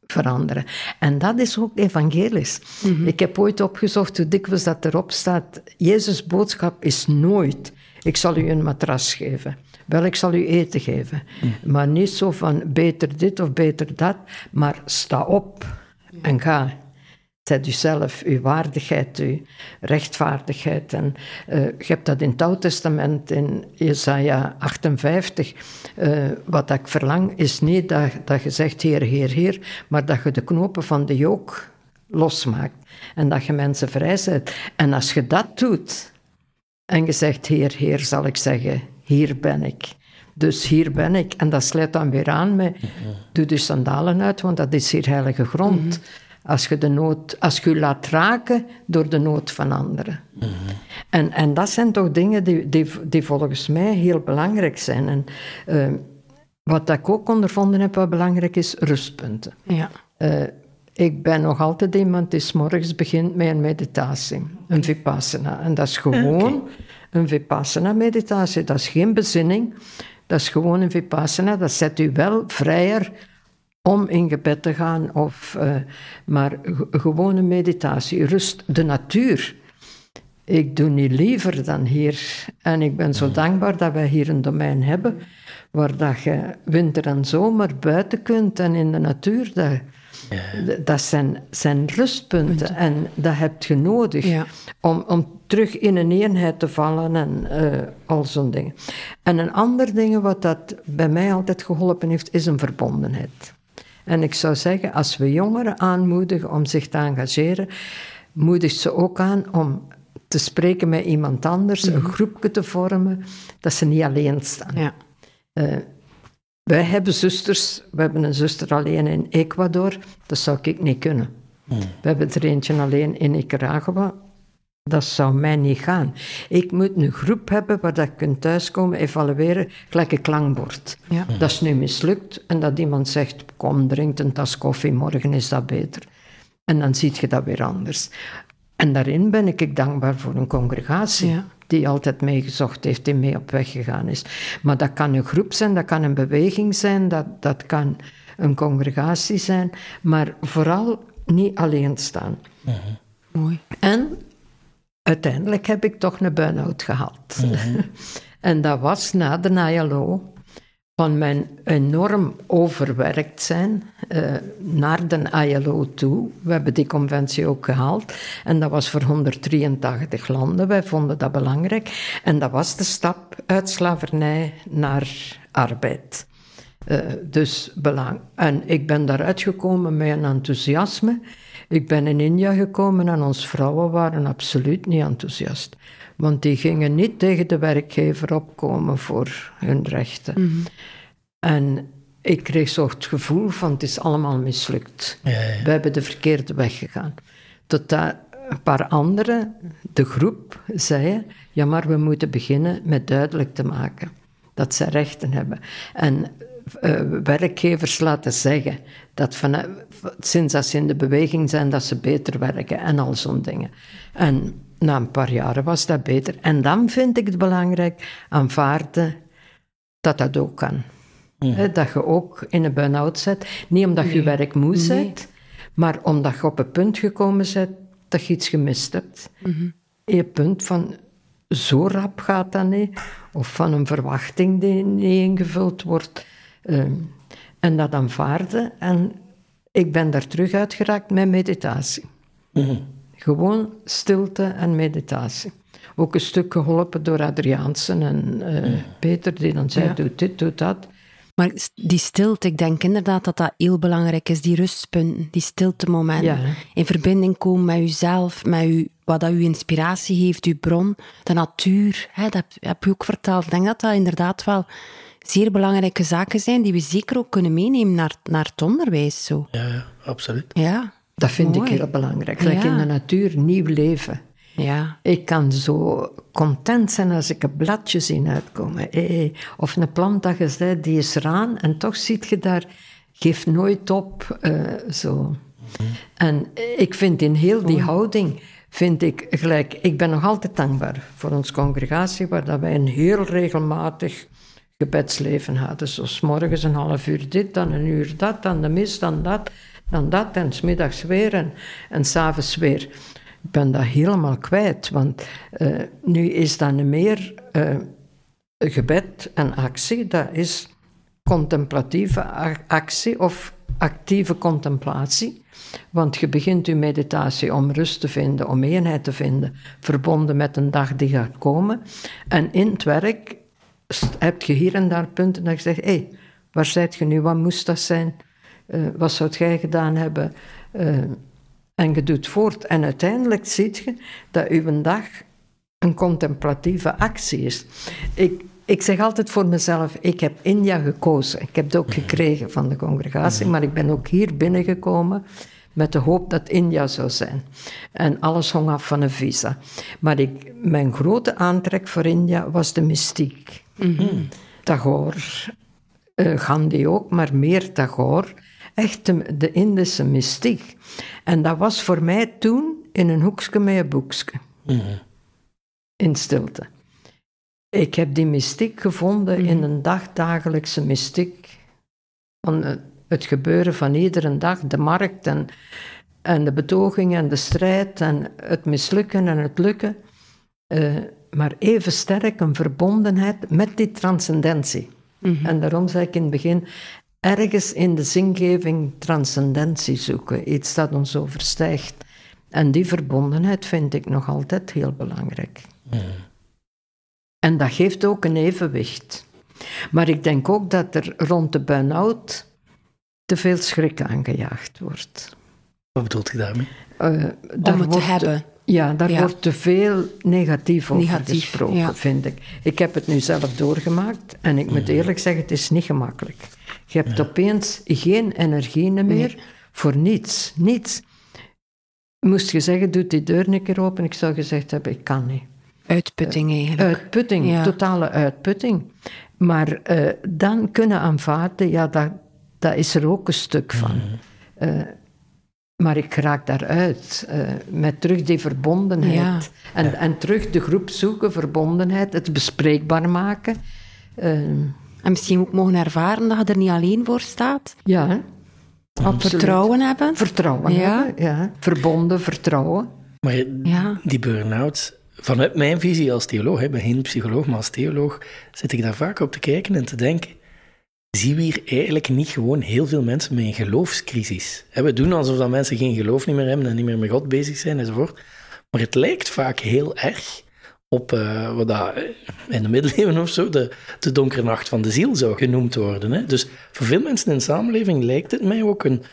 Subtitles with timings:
[0.08, 0.65] veranderen.
[1.00, 2.60] En dat is ook evangelisch.
[3.06, 5.62] Ik heb ooit opgezocht hoe dikwijls dat erop staat.
[5.78, 9.58] Jezus' boodschap is nooit, ik zal u een matras geven.
[9.86, 11.24] Wel, ik zal u eten geven.
[11.63, 14.18] Maar niet zo van beter dit of beter dat,
[14.52, 15.65] maar sta op
[16.22, 16.78] en ga.
[17.50, 19.40] Zet uzelf, uw waardigheid, uw
[19.80, 20.94] rechtvaardigheid.
[20.94, 21.16] En
[21.48, 25.54] eh, je hebt dat in het Oude Testament, in Jesaja 58.
[25.96, 30.24] Eh, wat ik verlang is niet dat, dat je zegt Heer, Heer, Heer, maar dat
[30.24, 31.70] je de knopen van de jook
[32.08, 32.76] losmaakt.
[33.16, 34.56] En dat je mensen vrijzet.
[34.76, 36.12] En als je dat doet,
[36.86, 39.86] en je zegt Heer, Heer, zal ik zeggen, hier ben ik.
[40.34, 41.34] Dus hier ben ik.
[41.34, 42.78] En dat sluit dan weer aan met,
[43.32, 46.00] doe de sandalen uit, want dat is hier heilige grond.
[46.46, 50.20] Als je, de nood, als je je laat raken door de nood van anderen.
[51.10, 55.08] En, en dat zijn toch dingen die, die, die volgens mij heel belangrijk zijn.
[55.08, 55.26] En
[55.66, 55.88] eh,
[56.64, 59.54] wat ik ook ondervonden heb wat belangrijk is, rustpunten.
[59.64, 59.90] Ja.
[60.18, 60.44] Eh,
[60.94, 65.62] ik ben nog altijd iemand die 's morgens begint met een meditatie, een vipassana.
[65.62, 66.68] En dat is gewoon
[67.12, 68.64] een vipassana-meditatie.
[68.64, 69.74] Dat is geen bezinning,
[70.26, 71.56] dat is gewoon een vipassana.
[71.58, 73.12] Dat zet u wel vrijer
[73.88, 75.76] om in gebed te gaan, of, eh,
[76.26, 78.26] maar g- gewoon een meditatie.
[78.26, 79.56] Rust, de natuur.
[80.43, 82.45] Ik doe niet liever dan hier.
[82.62, 85.17] En ik ben zo dankbaar dat wij hier een domein hebben
[85.71, 89.52] waar dat je winter en zomer buiten kunt en in de natuur.
[89.54, 89.80] Dat,
[90.86, 94.45] dat zijn, zijn rustpunten en dat heb je nodig Ja.
[94.82, 98.74] om, om terug in een eenheid te vallen en eh, al zo'n dingen.
[99.24, 103.54] En een ander ding wat dat bij mij altijd geholpen heeft, is een verbondenheid.
[104.06, 107.68] En ik zou zeggen, als we jongeren aanmoedigen om zich te engageren,
[108.32, 109.88] moedigt ze ook aan om
[110.28, 113.24] te spreken met iemand anders, een groepje te vormen,
[113.60, 114.76] dat ze niet alleen staan.
[114.76, 114.94] Ja.
[115.54, 115.78] Eh,
[116.63, 121.30] wij hebben zusters, we hebben een zuster alleen in Ecuador, dat zou ik niet kunnen.
[121.65, 124.13] We hebben er eentje alleen in Nicaragua,
[124.89, 126.13] dat zou mij niet gaan.
[126.50, 130.98] Ik moet een groep hebben waar dat ik kunt thuiskomen, evalueren, gelijk een klankbord.
[131.10, 131.26] Ja.
[131.39, 135.50] Dat is nu mislukt en dat iemand zegt, kom, drink een tas koffie, morgen is
[135.50, 136.04] dat beter.
[136.65, 138.10] En dan zie je dat weer anders.
[138.76, 141.45] En daarin ben ik dankbaar voor een congregatie Ja.
[141.67, 144.26] die altijd meegezocht heeft, die mee op weg gegaan is.
[144.62, 147.98] Maar dat kan een groep zijn, dat kan een beweging zijn, dat, dat kan
[148.38, 149.69] een congregatie zijn,
[150.02, 152.38] maar vooral niet alleen staan.
[153.32, 153.60] Mooi.
[153.80, 154.17] En
[155.08, 157.46] uiteindelijk heb ik toch een burn-out gehad.
[158.39, 160.34] en dat was na de ILO,
[160.96, 166.30] van mijn enorm overwerkt zijn eh, naar de ILO toe.
[166.41, 168.13] We hebben die conventie ook gehaald.
[168.44, 170.68] En dat was voor 183 landen.
[170.68, 172.20] Wij vonden dat belangrijk.
[172.24, 176.28] En dat was de stap uit slavernij naar arbeid.
[176.86, 178.20] Eh, dus belang.
[178.36, 181.20] En ik ben daaruit gekomen met een enthousiasme.
[181.67, 185.75] Ik ben in India gekomen en onze vrouwen waren absoluut niet enthousiast.
[186.15, 190.63] Want die gingen niet tegen de werkgever opkomen voor hun rechten.
[191.39, 191.89] En
[192.21, 195.19] ik kreeg zo het gevoel van het is allemaal mislukt.
[195.23, 195.63] Ja, ja.
[195.63, 197.13] We hebben de verkeerde weg gegaan.
[197.67, 198.15] Tot dat
[198.49, 199.56] een paar anderen,
[199.93, 201.25] de groep, zeiden...
[201.51, 204.12] Ja, maar we moeten beginnen met duidelijk te maken
[204.54, 205.60] dat ze rechten hebben.
[205.93, 206.25] En
[206.82, 208.78] eh, werkgevers laten zeggen
[209.13, 209.56] dat van,
[210.19, 213.71] sinds dat ze in de beweging zijn, dat ze beter werken en al zo'n dingen.
[214.13, 216.36] En na een paar jaren was dat beter.
[216.41, 219.15] En dan vind ik het belangrijk aanvaarden
[219.99, 220.82] dat dat ook kan.
[221.73, 223.65] Dat je ook in een burn-out zit.
[223.67, 224.88] Niet omdat je je werk moe Nee.
[224.88, 225.28] bent,
[225.73, 227.69] maar omdat je op een punt gekomen bent
[228.08, 229.30] dat je iets gemist hebt.
[230.06, 230.95] Je punt van
[231.49, 232.99] zo rap gaat dat niet,
[233.34, 236.25] of van een verwachting die niet ingevuld wordt.
[236.65, 236.91] Ehm,
[237.60, 238.71] en dat aanvaarden.
[238.80, 239.12] En
[239.71, 242.04] ik ben daar terug uitgeraakt met meditatie.
[243.15, 245.51] Gewoon stilte en meditatie.
[245.95, 249.93] Ook een stuk geholpen door Adriaansen en eh, Peter, die dan zei, Ja.
[249.93, 250.88] doe dit, doe dat.
[251.36, 256.41] Maar die stilte, ik denk inderdaad dat dat heel belangrijk is, die rustpunten, die stiltemomenten.
[256.41, 256.54] Ja.
[256.73, 261.34] In verbinding komen met jezelf, met u, wat dat uw inspiratie heeft, uw bron, de
[261.34, 262.08] natuur.
[262.12, 263.43] Hè, dat heb je ook verteld.
[263.43, 264.65] Ik denk dat dat inderdaad wel
[265.32, 269.26] zeer belangrijke zaken zijn die we zeker ook kunnen meenemen naar, naar het onderwijs.
[269.26, 269.48] Zo.
[269.52, 270.46] Ja, ja, absoluut.
[270.54, 271.72] Ja, Dat vind Mooi.
[271.72, 272.40] ik heel belangrijk.
[272.40, 272.72] Gelijk Ja.
[272.72, 274.22] in de natuur, nieuw leven.
[274.56, 274.98] ja.
[275.02, 278.92] Ik kan zo content zijn als ik een bladje zie uitkomen.
[278.92, 282.64] Eh, Of een plant dat je zei, die is raan en toch ziet je daar,
[283.14, 284.38] geeft nooit op.
[284.42, 284.62] eh,
[284.92, 285.36] zo.
[286.16, 286.46] En
[286.78, 291.32] ik vind in heel die houding, vind ik gelijk, ik ben nog altijd dankbaar voor
[291.32, 294.28] onze congregatie, waar dat wij een heel regelmatig
[294.78, 295.88] gebedsleven hadden.
[295.88, 299.24] Zo 's morgens een half uur dit, dan een uur dat, dan de mis, dan
[299.24, 299.52] dat,
[299.90, 301.54] dan dat, en smiddags weer en,
[301.90, 302.82] en s'avonds weer.
[303.44, 307.76] Ik ben dat helemaal kwijt, want eh, nu is dat niet meer eh,
[308.58, 310.68] gebed en actie, dat is
[311.24, 312.24] contemplatieve
[312.68, 315.44] actie of actieve contemplatie.
[315.90, 320.58] Want je begint je meditatie om rust te vinden, om eenheid te vinden, verbonden met
[320.58, 321.82] een dag die gaat komen.
[322.28, 323.36] En in het werk
[324.19, 326.10] heb je hier en daar punten dat je zegt, hé, hey,
[326.52, 328.15] waar zijt je nu, wat moest dat zijn?
[328.65, 330.34] Eh, wat zou jij gedaan hebben?
[330.71, 330.98] Eh,
[331.76, 332.65] en je doet voort.
[332.65, 333.95] En uiteindelijk zie je
[334.32, 335.06] dat uw dag
[335.80, 337.65] een contemplatieve actie is.
[338.13, 341.41] Ik, ik zeg altijd voor mezelf, ik heb India gekozen.
[341.41, 345.26] Ik heb het ook gekregen van de congregatie, maar ik ben ook hier binnengekomen
[345.74, 347.43] met de hoop dat India zou zijn.
[347.91, 349.58] En alles hong af van een visa.
[350.00, 353.64] Maar ik, mijn grote aantrek voor India was de mystiek.
[354.64, 355.20] Tagore,
[356.16, 358.28] eh, Gandhi ook, maar meer Tagore.
[358.74, 360.78] Echt de, de Indische mystiek.
[361.24, 364.40] En dat was voor mij toen in een hoekje met een boekje.
[365.96, 366.68] In stilte.
[367.70, 371.58] Ik heb die mystiek gevonden in een dagdagelijkse mystiek.
[372.42, 372.76] Van eh,
[373.08, 375.48] het gebeuren van iedere dag, de markt en,
[376.22, 379.96] en de betoging en de strijd en het mislukken en het lukken.
[380.67, 380.95] Eh,
[381.30, 384.89] maar even sterk een verbondenheid met die transcendentie.
[385.43, 386.67] En daarom zei ik in het begin,
[387.19, 391.95] ergens in de zingeving transcendentie zoeken, iets dat ons overstijgt.
[392.49, 395.62] En die verbondenheid vind ik nog altijd heel belangrijk.
[397.39, 399.25] En dat geeft ook een evenwicht.
[399.91, 402.47] Maar ik denk ook dat er rond de burn-out
[403.25, 405.36] te veel schrik aangejaagd wordt.
[405.91, 406.67] Wat bedoelt je daarmee?
[406.97, 407.23] Eh,
[407.73, 408.43] Om het te hebben.
[408.65, 409.19] Ja, daar Ja.
[409.19, 411.93] wordt te veel negatief over Negatief, gesproken, ja.
[411.93, 412.41] vind ik.
[412.63, 416.47] Ik heb het nu zelf doorgemaakt en ik moet eerlijk zeggen, het is niet gemakkelijk.
[416.86, 419.38] Je hebt opeens geen energie meer
[419.71, 420.54] voor niets.
[420.56, 421.01] Niets.
[422.19, 425.25] Moest je zeggen, doe die deur een keer open, ik zou gezegd hebben, ik kan
[425.25, 425.43] niet.
[425.86, 426.82] Uitputting eigenlijk.
[426.97, 427.63] Uitputting, Ja.
[427.63, 428.84] totale uitputting.
[429.38, 432.12] Maar eh, dan kunnen aanvaarden, ja, dat,
[432.60, 434.01] dat is er ook een stuk van.
[434.56, 434.82] Eh,
[435.84, 437.26] maar ik raak daaruit.
[437.28, 439.16] eh met terug die verbondenheid.
[439.16, 439.40] Ja.
[439.74, 443.56] En, en terug de groep zoeken, verbondenheid, het bespreekbaar maken.
[444.16, 444.32] Eh,
[445.02, 447.76] En misschien ook mogen ervaren dat je er niet alleen voor staat.
[447.84, 448.22] ja,
[448.94, 449.22] absoluut.
[449.22, 450.16] Vertrouwen hebben.
[450.16, 451.04] Vertrouwen Ja.
[451.06, 451.52] hebben, ja.
[451.60, 452.90] Verbonden, vertrouwen.
[453.20, 454.00] Maar Ja.
[454.04, 458.18] die burn-out, vanuit mijn visie als theoloog, ik ben geen psycholoog, maar als theoloog,
[458.52, 460.30] zit ik daar vaak op te kijken en te denken,
[461.15, 464.65] zien we hier eigenlijk niet gewoon heel veel mensen met een geloofscrisis?
[464.73, 467.28] We doen alsof dat mensen geen geloof niet meer hebben en niet meer met God
[467.28, 468.19] bezig zijn enzovoort.
[468.69, 470.43] Maar het lijkt vaak heel erg
[470.89, 471.88] op eh, wat eh,
[472.49, 476.12] in de middeleeuwen of zo de, de donkere nacht van de ziel zou genoemd worden.
[476.12, 476.25] Hè.
[476.25, 479.04] Dus voor veel mensen in de samenleving lijkt het mij ook een,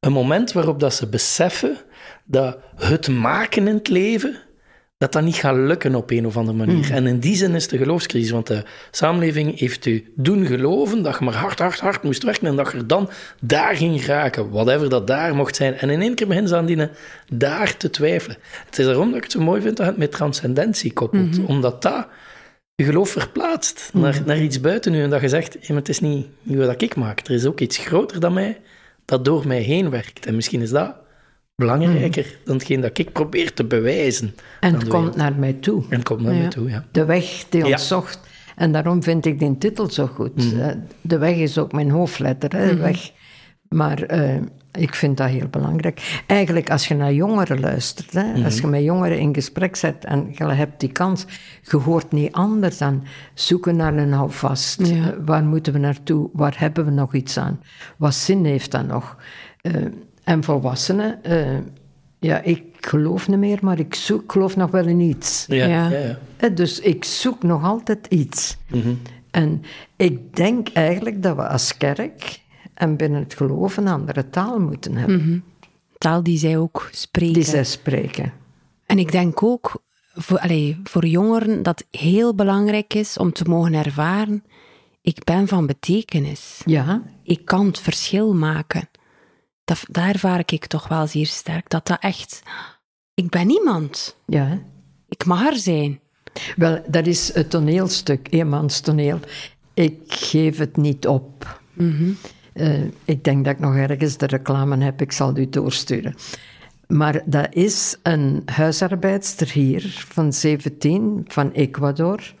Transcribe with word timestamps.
een 0.00 0.12
moment 0.12 0.52
waarop 0.52 0.80
dat 0.80 0.94
ze 0.94 1.08
beseffen 1.08 1.76
dat 2.24 2.58
het 2.76 3.08
maken 3.08 3.68
in 3.68 3.74
het 3.74 3.88
leven, 3.88 4.36
dat 4.98 5.12
dat 5.12 5.22
niet 5.22 5.34
gaat 5.36 5.56
lukken 5.56 5.94
op 5.94 6.10
een 6.10 6.26
of 6.26 6.36
andere 6.36 6.56
manier. 6.56 6.92
En 6.92 7.06
in 7.06 7.18
die 7.18 7.36
zin 7.36 7.54
is 7.54 7.68
de 7.68 7.78
geloofscrisis, 7.78 8.30
want 8.30 8.46
de 8.46 8.64
samenleving 8.90 9.58
heeft 9.58 9.86
u 9.86 10.12
doen 10.14 10.46
geloven 10.46 11.02
dat 11.02 11.18
je 11.18 11.24
maar 11.24 11.34
hard, 11.34 11.58
hard, 11.58 11.80
hard 11.80 12.02
moest 12.02 12.22
werken 12.22 12.46
en 12.46 12.56
dat 12.56 12.72
je 12.72 12.78
er 12.78 12.86
dan 12.86 13.10
daar 13.40 13.76
ging 13.76 14.04
raken, 14.04 14.50
whatever 14.50 14.88
dat 14.88 15.06
daar 15.06 15.34
mocht 15.34 15.56
zijn. 15.56 15.74
En 15.74 15.90
in 15.90 16.00
één 16.00 16.14
keer 16.14 16.26
beginnen 16.26 16.50
ze 16.50 16.56
aan 16.56 16.66
die 16.66 16.88
daar 17.32 17.76
te 17.76 17.90
twijfelen. 17.90 18.36
Het 18.64 18.78
is 18.78 18.84
daarom 18.84 19.06
dat 19.06 19.16
ik 19.16 19.22
het 19.22 19.32
zo 19.32 19.40
mooi 19.40 19.60
vind 19.60 19.76
dat 19.76 19.86
het 19.86 19.96
met 19.96 20.10
transcendentie 20.12 20.92
koppelt, 20.92 21.38
omdat 21.44 21.82
dat 21.82 22.06
je 22.74 22.84
geloof 22.84 23.10
verplaatst 23.10 23.90
naar, 23.92 24.22
naar 24.24 24.38
iets 24.38 24.60
buiten 24.60 24.94
u 24.94 25.02
en 25.02 25.10
dat 25.10 25.20
je 25.20 25.28
zegt, 25.28 25.68
maar 25.68 25.76
het 25.76 25.88
is 25.88 26.00
niet, 26.00 26.26
niet 26.42 26.58
wat 26.58 26.82
ik 26.82 26.96
maak, 26.96 27.20
er 27.26 27.34
is 27.34 27.46
ook 27.46 27.60
iets 27.60 27.76
groter 27.78 28.20
dan 28.20 28.32
mij 28.32 28.60
dat 29.04 29.24
door 29.24 29.46
mij 29.46 29.60
heen 29.60 29.90
werkt. 29.90 30.26
En 30.26 30.34
misschien 30.34 30.62
is 30.62 30.70
dat 30.70 30.94
belangrijker 31.66 32.38
dan 32.44 32.54
hetgeen 32.54 32.80
dat 32.80 32.98
ik 32.98 33.12
probeer 33.12 33.52
te 33.54 33.64
bewijzen. 33.64 34.34
En 34.60 34.72
het 34.72 34.82
komt 34.82 34.92
wereld. 34.92 35.16
naar 35.16 35.34
mij 35.34 35.52
toe. 35.52 35.84
En 35.88 36.02
komt 36.02 36.20
naar 36.20 36.34
Ja. 36.34 36.42
me 36.42 36.48
toe, 36.48 36.70
ja. 36.70 36.84
De 36.90 37.04
weg 37.04 37.44
die 37.48 37.60
ons 37.60 37.70
Ja. 37.70 37.76
zocht. 37.78 38.20
En 38.56 38.72
daarom 38.72 39.02
vind 39.02 39.26
ik 39.26 39.38
die 39.38 39.58
titel 39.58 39.90
zo 39.90 40.06
goed. 40.06 40.34
Mhm. 40.34 40.60
Eh, 40.60 40.74
De 41.00 41.18
weg 41.18 41.36
is 41.36 41.58
ook 41.58 41.72
mijn 41.72 41.90
hoofdletter, 41.90 42.52
hè, 42.56 42.68
de 42.68 42.76
weg. 42.76 43.10
Maar 43.68 44.02
eh, 44.02 44.36
ik 44.72 44.94
vind 44.94 45.16
dat 45.16 45.28
heel 45.28 45.48
belangrijk. 45.48 46.22
Eigenlijk, 46.26 46.70
als 46.70 46.88
je 46.88 46.94
naar 46.94 47.12
jongeren 47.12 47.60
luistert, 47.60 48.12
hè, 48.12 48.22
Mhm. 48.32 48.44
als 48.44 48.58
je 48.60 48.66
met 48.66 48.82
jongeren 48.82 49.18
in 49.18 49.34
gesprek 49.34 49.76
zet 49.76 50.04
en 50.04 50.28
je 50.32 50.44
hebt 50.44 50.80
die 50.80 50.92
kans, 50.92 51.24
je 51.62 51.76
hoort 51.76 52.12
niet 52.12 52.32
anders 52.32 52.78
dan 52.78 53.04
zoeken 53.34 53.76
naar 53.76 53.96
een 53.96 54.12
houvast. 54.12 54.80
Eh, 54.80 55.06
waar 55.24 55.44
moeten 55.44 55.72
we 55.72 55.78
naartoe? 55.78 56.30
Waar 56.32 56.54
hebben 56.58 56.84
we 56.84 56.90
nog 56.90 57.14
iets 57.14 57.38
aan? 57.38 57.60
Wat 57.96 58.14
zin 58.14 58.44
heeft 58.44 58.70
dat 58.70 58.86
nog? 58.86 59.16
En 60.26 60.44
volwassenen, 60.44 61.22
eh, 61.24 61.58
Ja, 62.18 62.40
ik 62.42 62.62
geloof 62.80 63.28
niet 63.28 63.38
meer, 63.38 63.58
maar 63.62 63.78
ik 63.78 63.94
zoek, 63.94 64.22
ik 64.22 64.32
geloof 64.32 64.56
nog 64.56 64.70
wel 64.70 64.86
in 64.86 65.00
iets. 65.00 65.44
Ja, 65.48 65.66
Ja. 65.66 65.88
ja. 65.88 65.98
ja. 65.98 66.18
Hè, 66.36 66.52
Dus 66.54 66.80
ik 66.80 67.04
zoek 67.04 67.42
nog 67.42 67.62
altijd 67.64 68.06
iets. 68.06 68.56
Mhm. 68.70 68.94
En 69.30 69.62
ik 69.96 70.36
denk 70.36 70.68
eigenlijk 70.68 71.22
dat 71.22 71.36
we 71.36 71.48
als 71.48 71.76
kerk 71.76 72.40
en 72.74 72.96
binnen 72.96 73.22
het 73.22 73.34
geloof 73.34 73.76
een 73.76 73.88
andere 73.88 74.30
taal 74.30 74.58
moeten 74.60 74.96
hebben, 74.96 75.44
Taal 75.98 76.22
die 76.22 76.38
zij 76.38 76.58
ook 76.58 76.88
spreken. 76.92 77.34
die 77.34 77.42
zij 77.42 77.64
spreken. 77.64 78.32
En 78.86 78.98
ik 78.98 79.12
denk 79.12 79.42
ook 79.42 79.82
voor, 80.14 80.38
allee, 80.38 80.80
voor 80.84 81.06
jongeren 81.06 81.62
dat 81.62 81.78
het 81.90 82.00
heel 82.00 82.34
belangrijk 82.34 82.94
is 82.94 83.18
om 83.18 83.32
te 83.32 83.44
mogen 83.44 83.74
ervaren: 83.74 84.44
ik 85.00 85.24
ben 85.24 85.48
van 85.48 85.66
betekenis. 85.66 86.60
Ja, 86.64 87.02
Ik 87.22 87.44
kan 87.44 87.66
het 87.66 87.78
verschil 87.80 88.34
maken. 88.34 88.88
Dat, 89.66 89.84
dat 89.90 90.04
ervaar 90.04 90.42
ik 90.46 90.66
toch 90.66 90.88
wel 90.88 91.06
zeer 91.06 91.26
sterk. 91.26 91.70
Dat 91.70 91.86
dat 91.86 92.00
echt. 92.00 92.42
Ik 93.14 93.30
ben 93.30 93.46
niemand. 93.46 94.16
ja. 94.26 94.58
Ik 95.08 95.24
mag 95.24 95.46
er 95.46 95.56
zijn. 95.56 96.00
Wel, 96.56 96.82
dat 96.88 97.06
is 97.06 97.34
het 97.34 97.50
toneelstuk, 97.50 98.26
eenmanstoneel. 98.30 99.18
Ik 99.74 99.98
geef 100.06 100.58
het 100.58 100.76
niet 100.76 101.06
op. 101.06 101.60
Eh, 102.52 102.82
ik 103.04 103.24
denk 103.24 103.44
dat 103.44 103.54
ik 103.54 103.60
nog 103.60 103.76
ergens 103.76 104.16
de 104.16 104.26
reclame 104.26 104.84
heb, 104.84 105.00
ik 105.00 105.12
zal 105.12 105.28
het 105.28 105.38
u 105.38 105.48
doorsturen. 105.48 106.14
Maar 106.86 107.22
dat 107.24 107.54
is 107.54 107.96
een 108.02 108.42
huisarbeidster 108.44 109.50
hier 109.50 110.04
van 110.08 110.32
17, 110.32 111.24
van 111.26 111.52
Ecuador, 111.52 112.34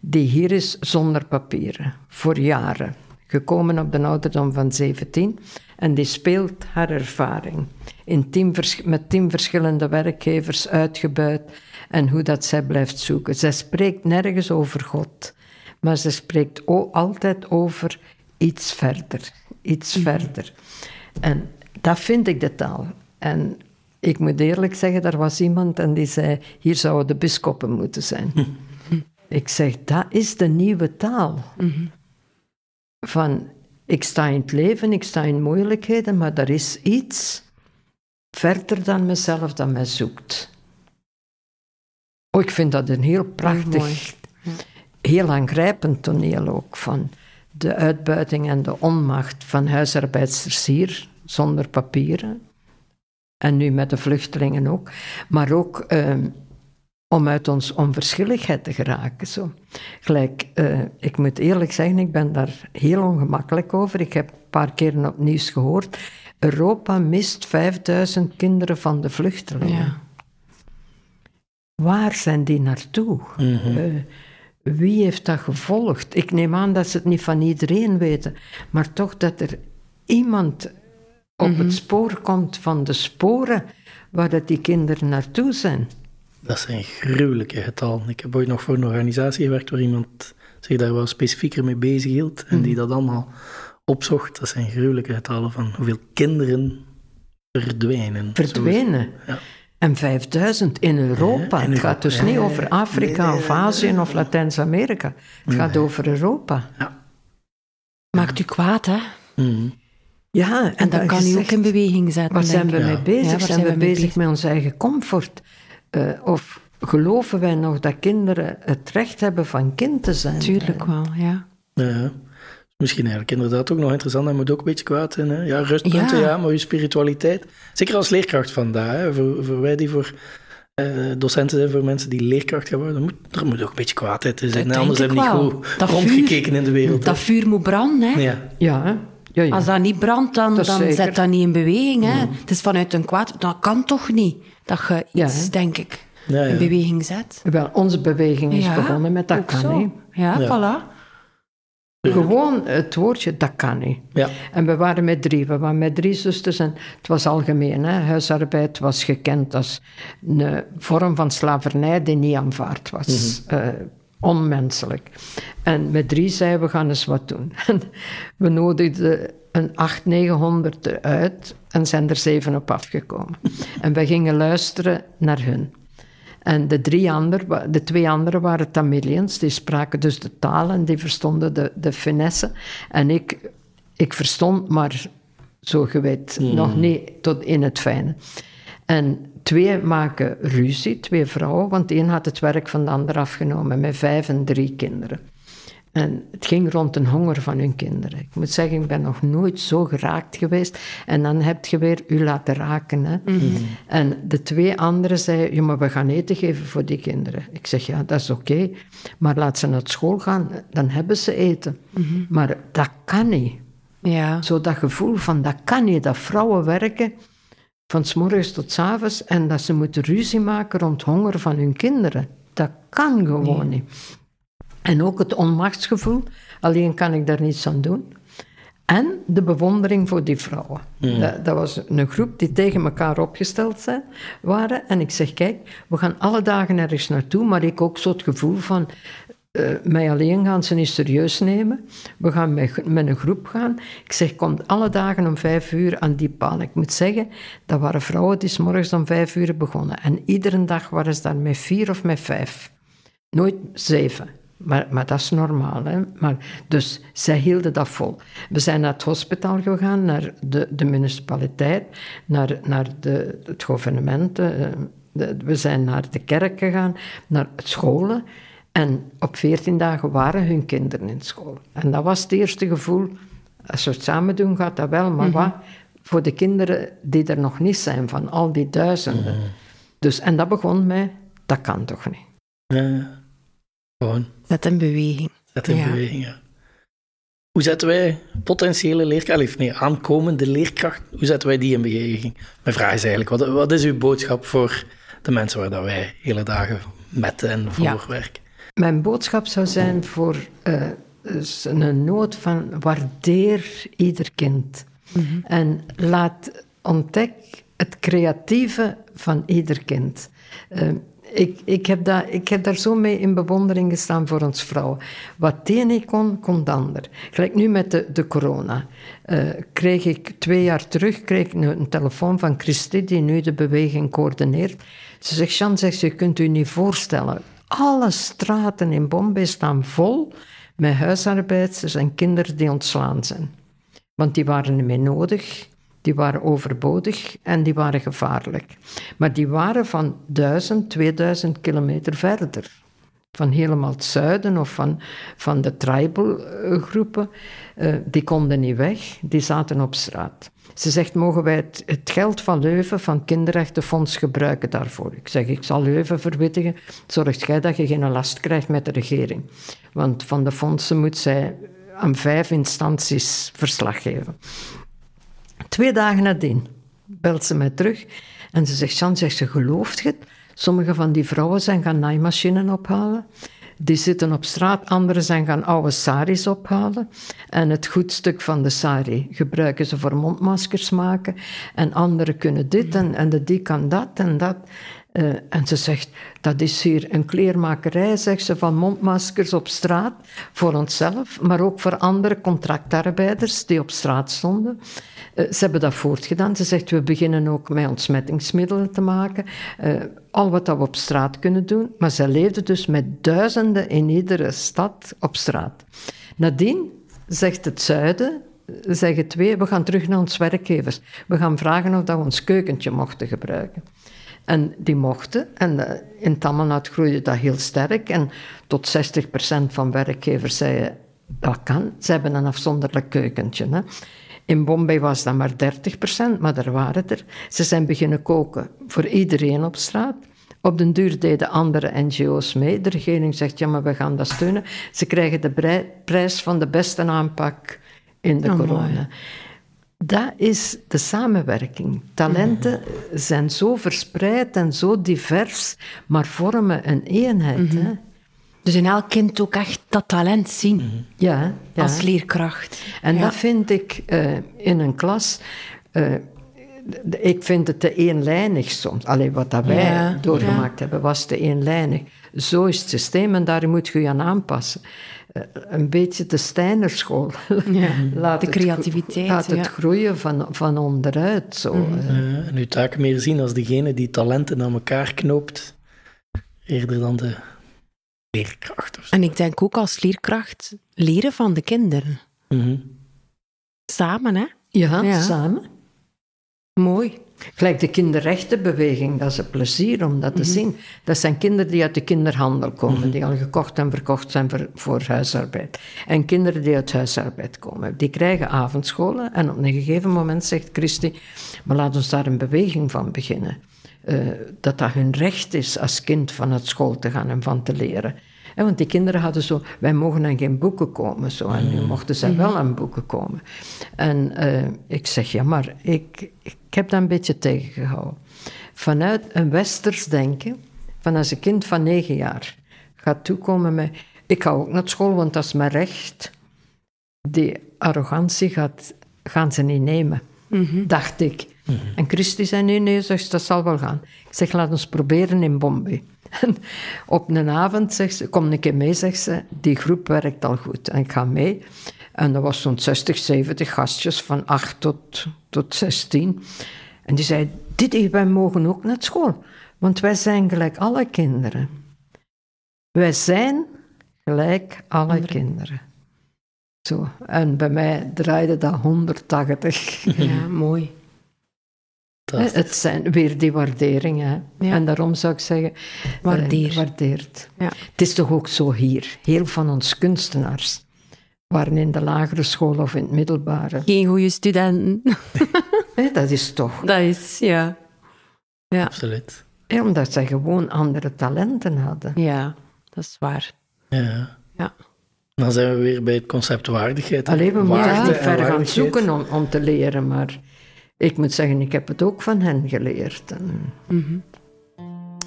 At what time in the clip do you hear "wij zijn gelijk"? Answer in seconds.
550.00-550.76, 552.90-554.84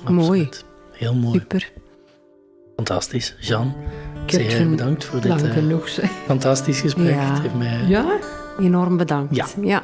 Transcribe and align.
Mooi. 0.10 0.18
Absoluut. 0.18 0.66
Heel 0.92 1.16
mooi. 1.16 1.40
Super. 1.40 1.72
Fantastisch. 2.76 3.36
Jean, 3.40 3.74
zeer 4.26 4.70
bedankt 4.70 5.04
voor 5.06 5.22
dit 5.22 5.30
lang 5.30 5.42
eh, 5.42 5.52
genoeg. 5.52 5.90
Zeg. 5.90 6.10
fantastisch 6.26 6.82
gesprek. 6.82 7.10
Ja. 7.10 7.34
Het 7.34 7.42
heeft 7.42 7.56
mij 7.56 7.86
Ja? 7.88 8.20
Enorm 8.60 8.98
bedankt. 8.98 9.36
Ja. 9.36 9.46
ja. 9.62 9.84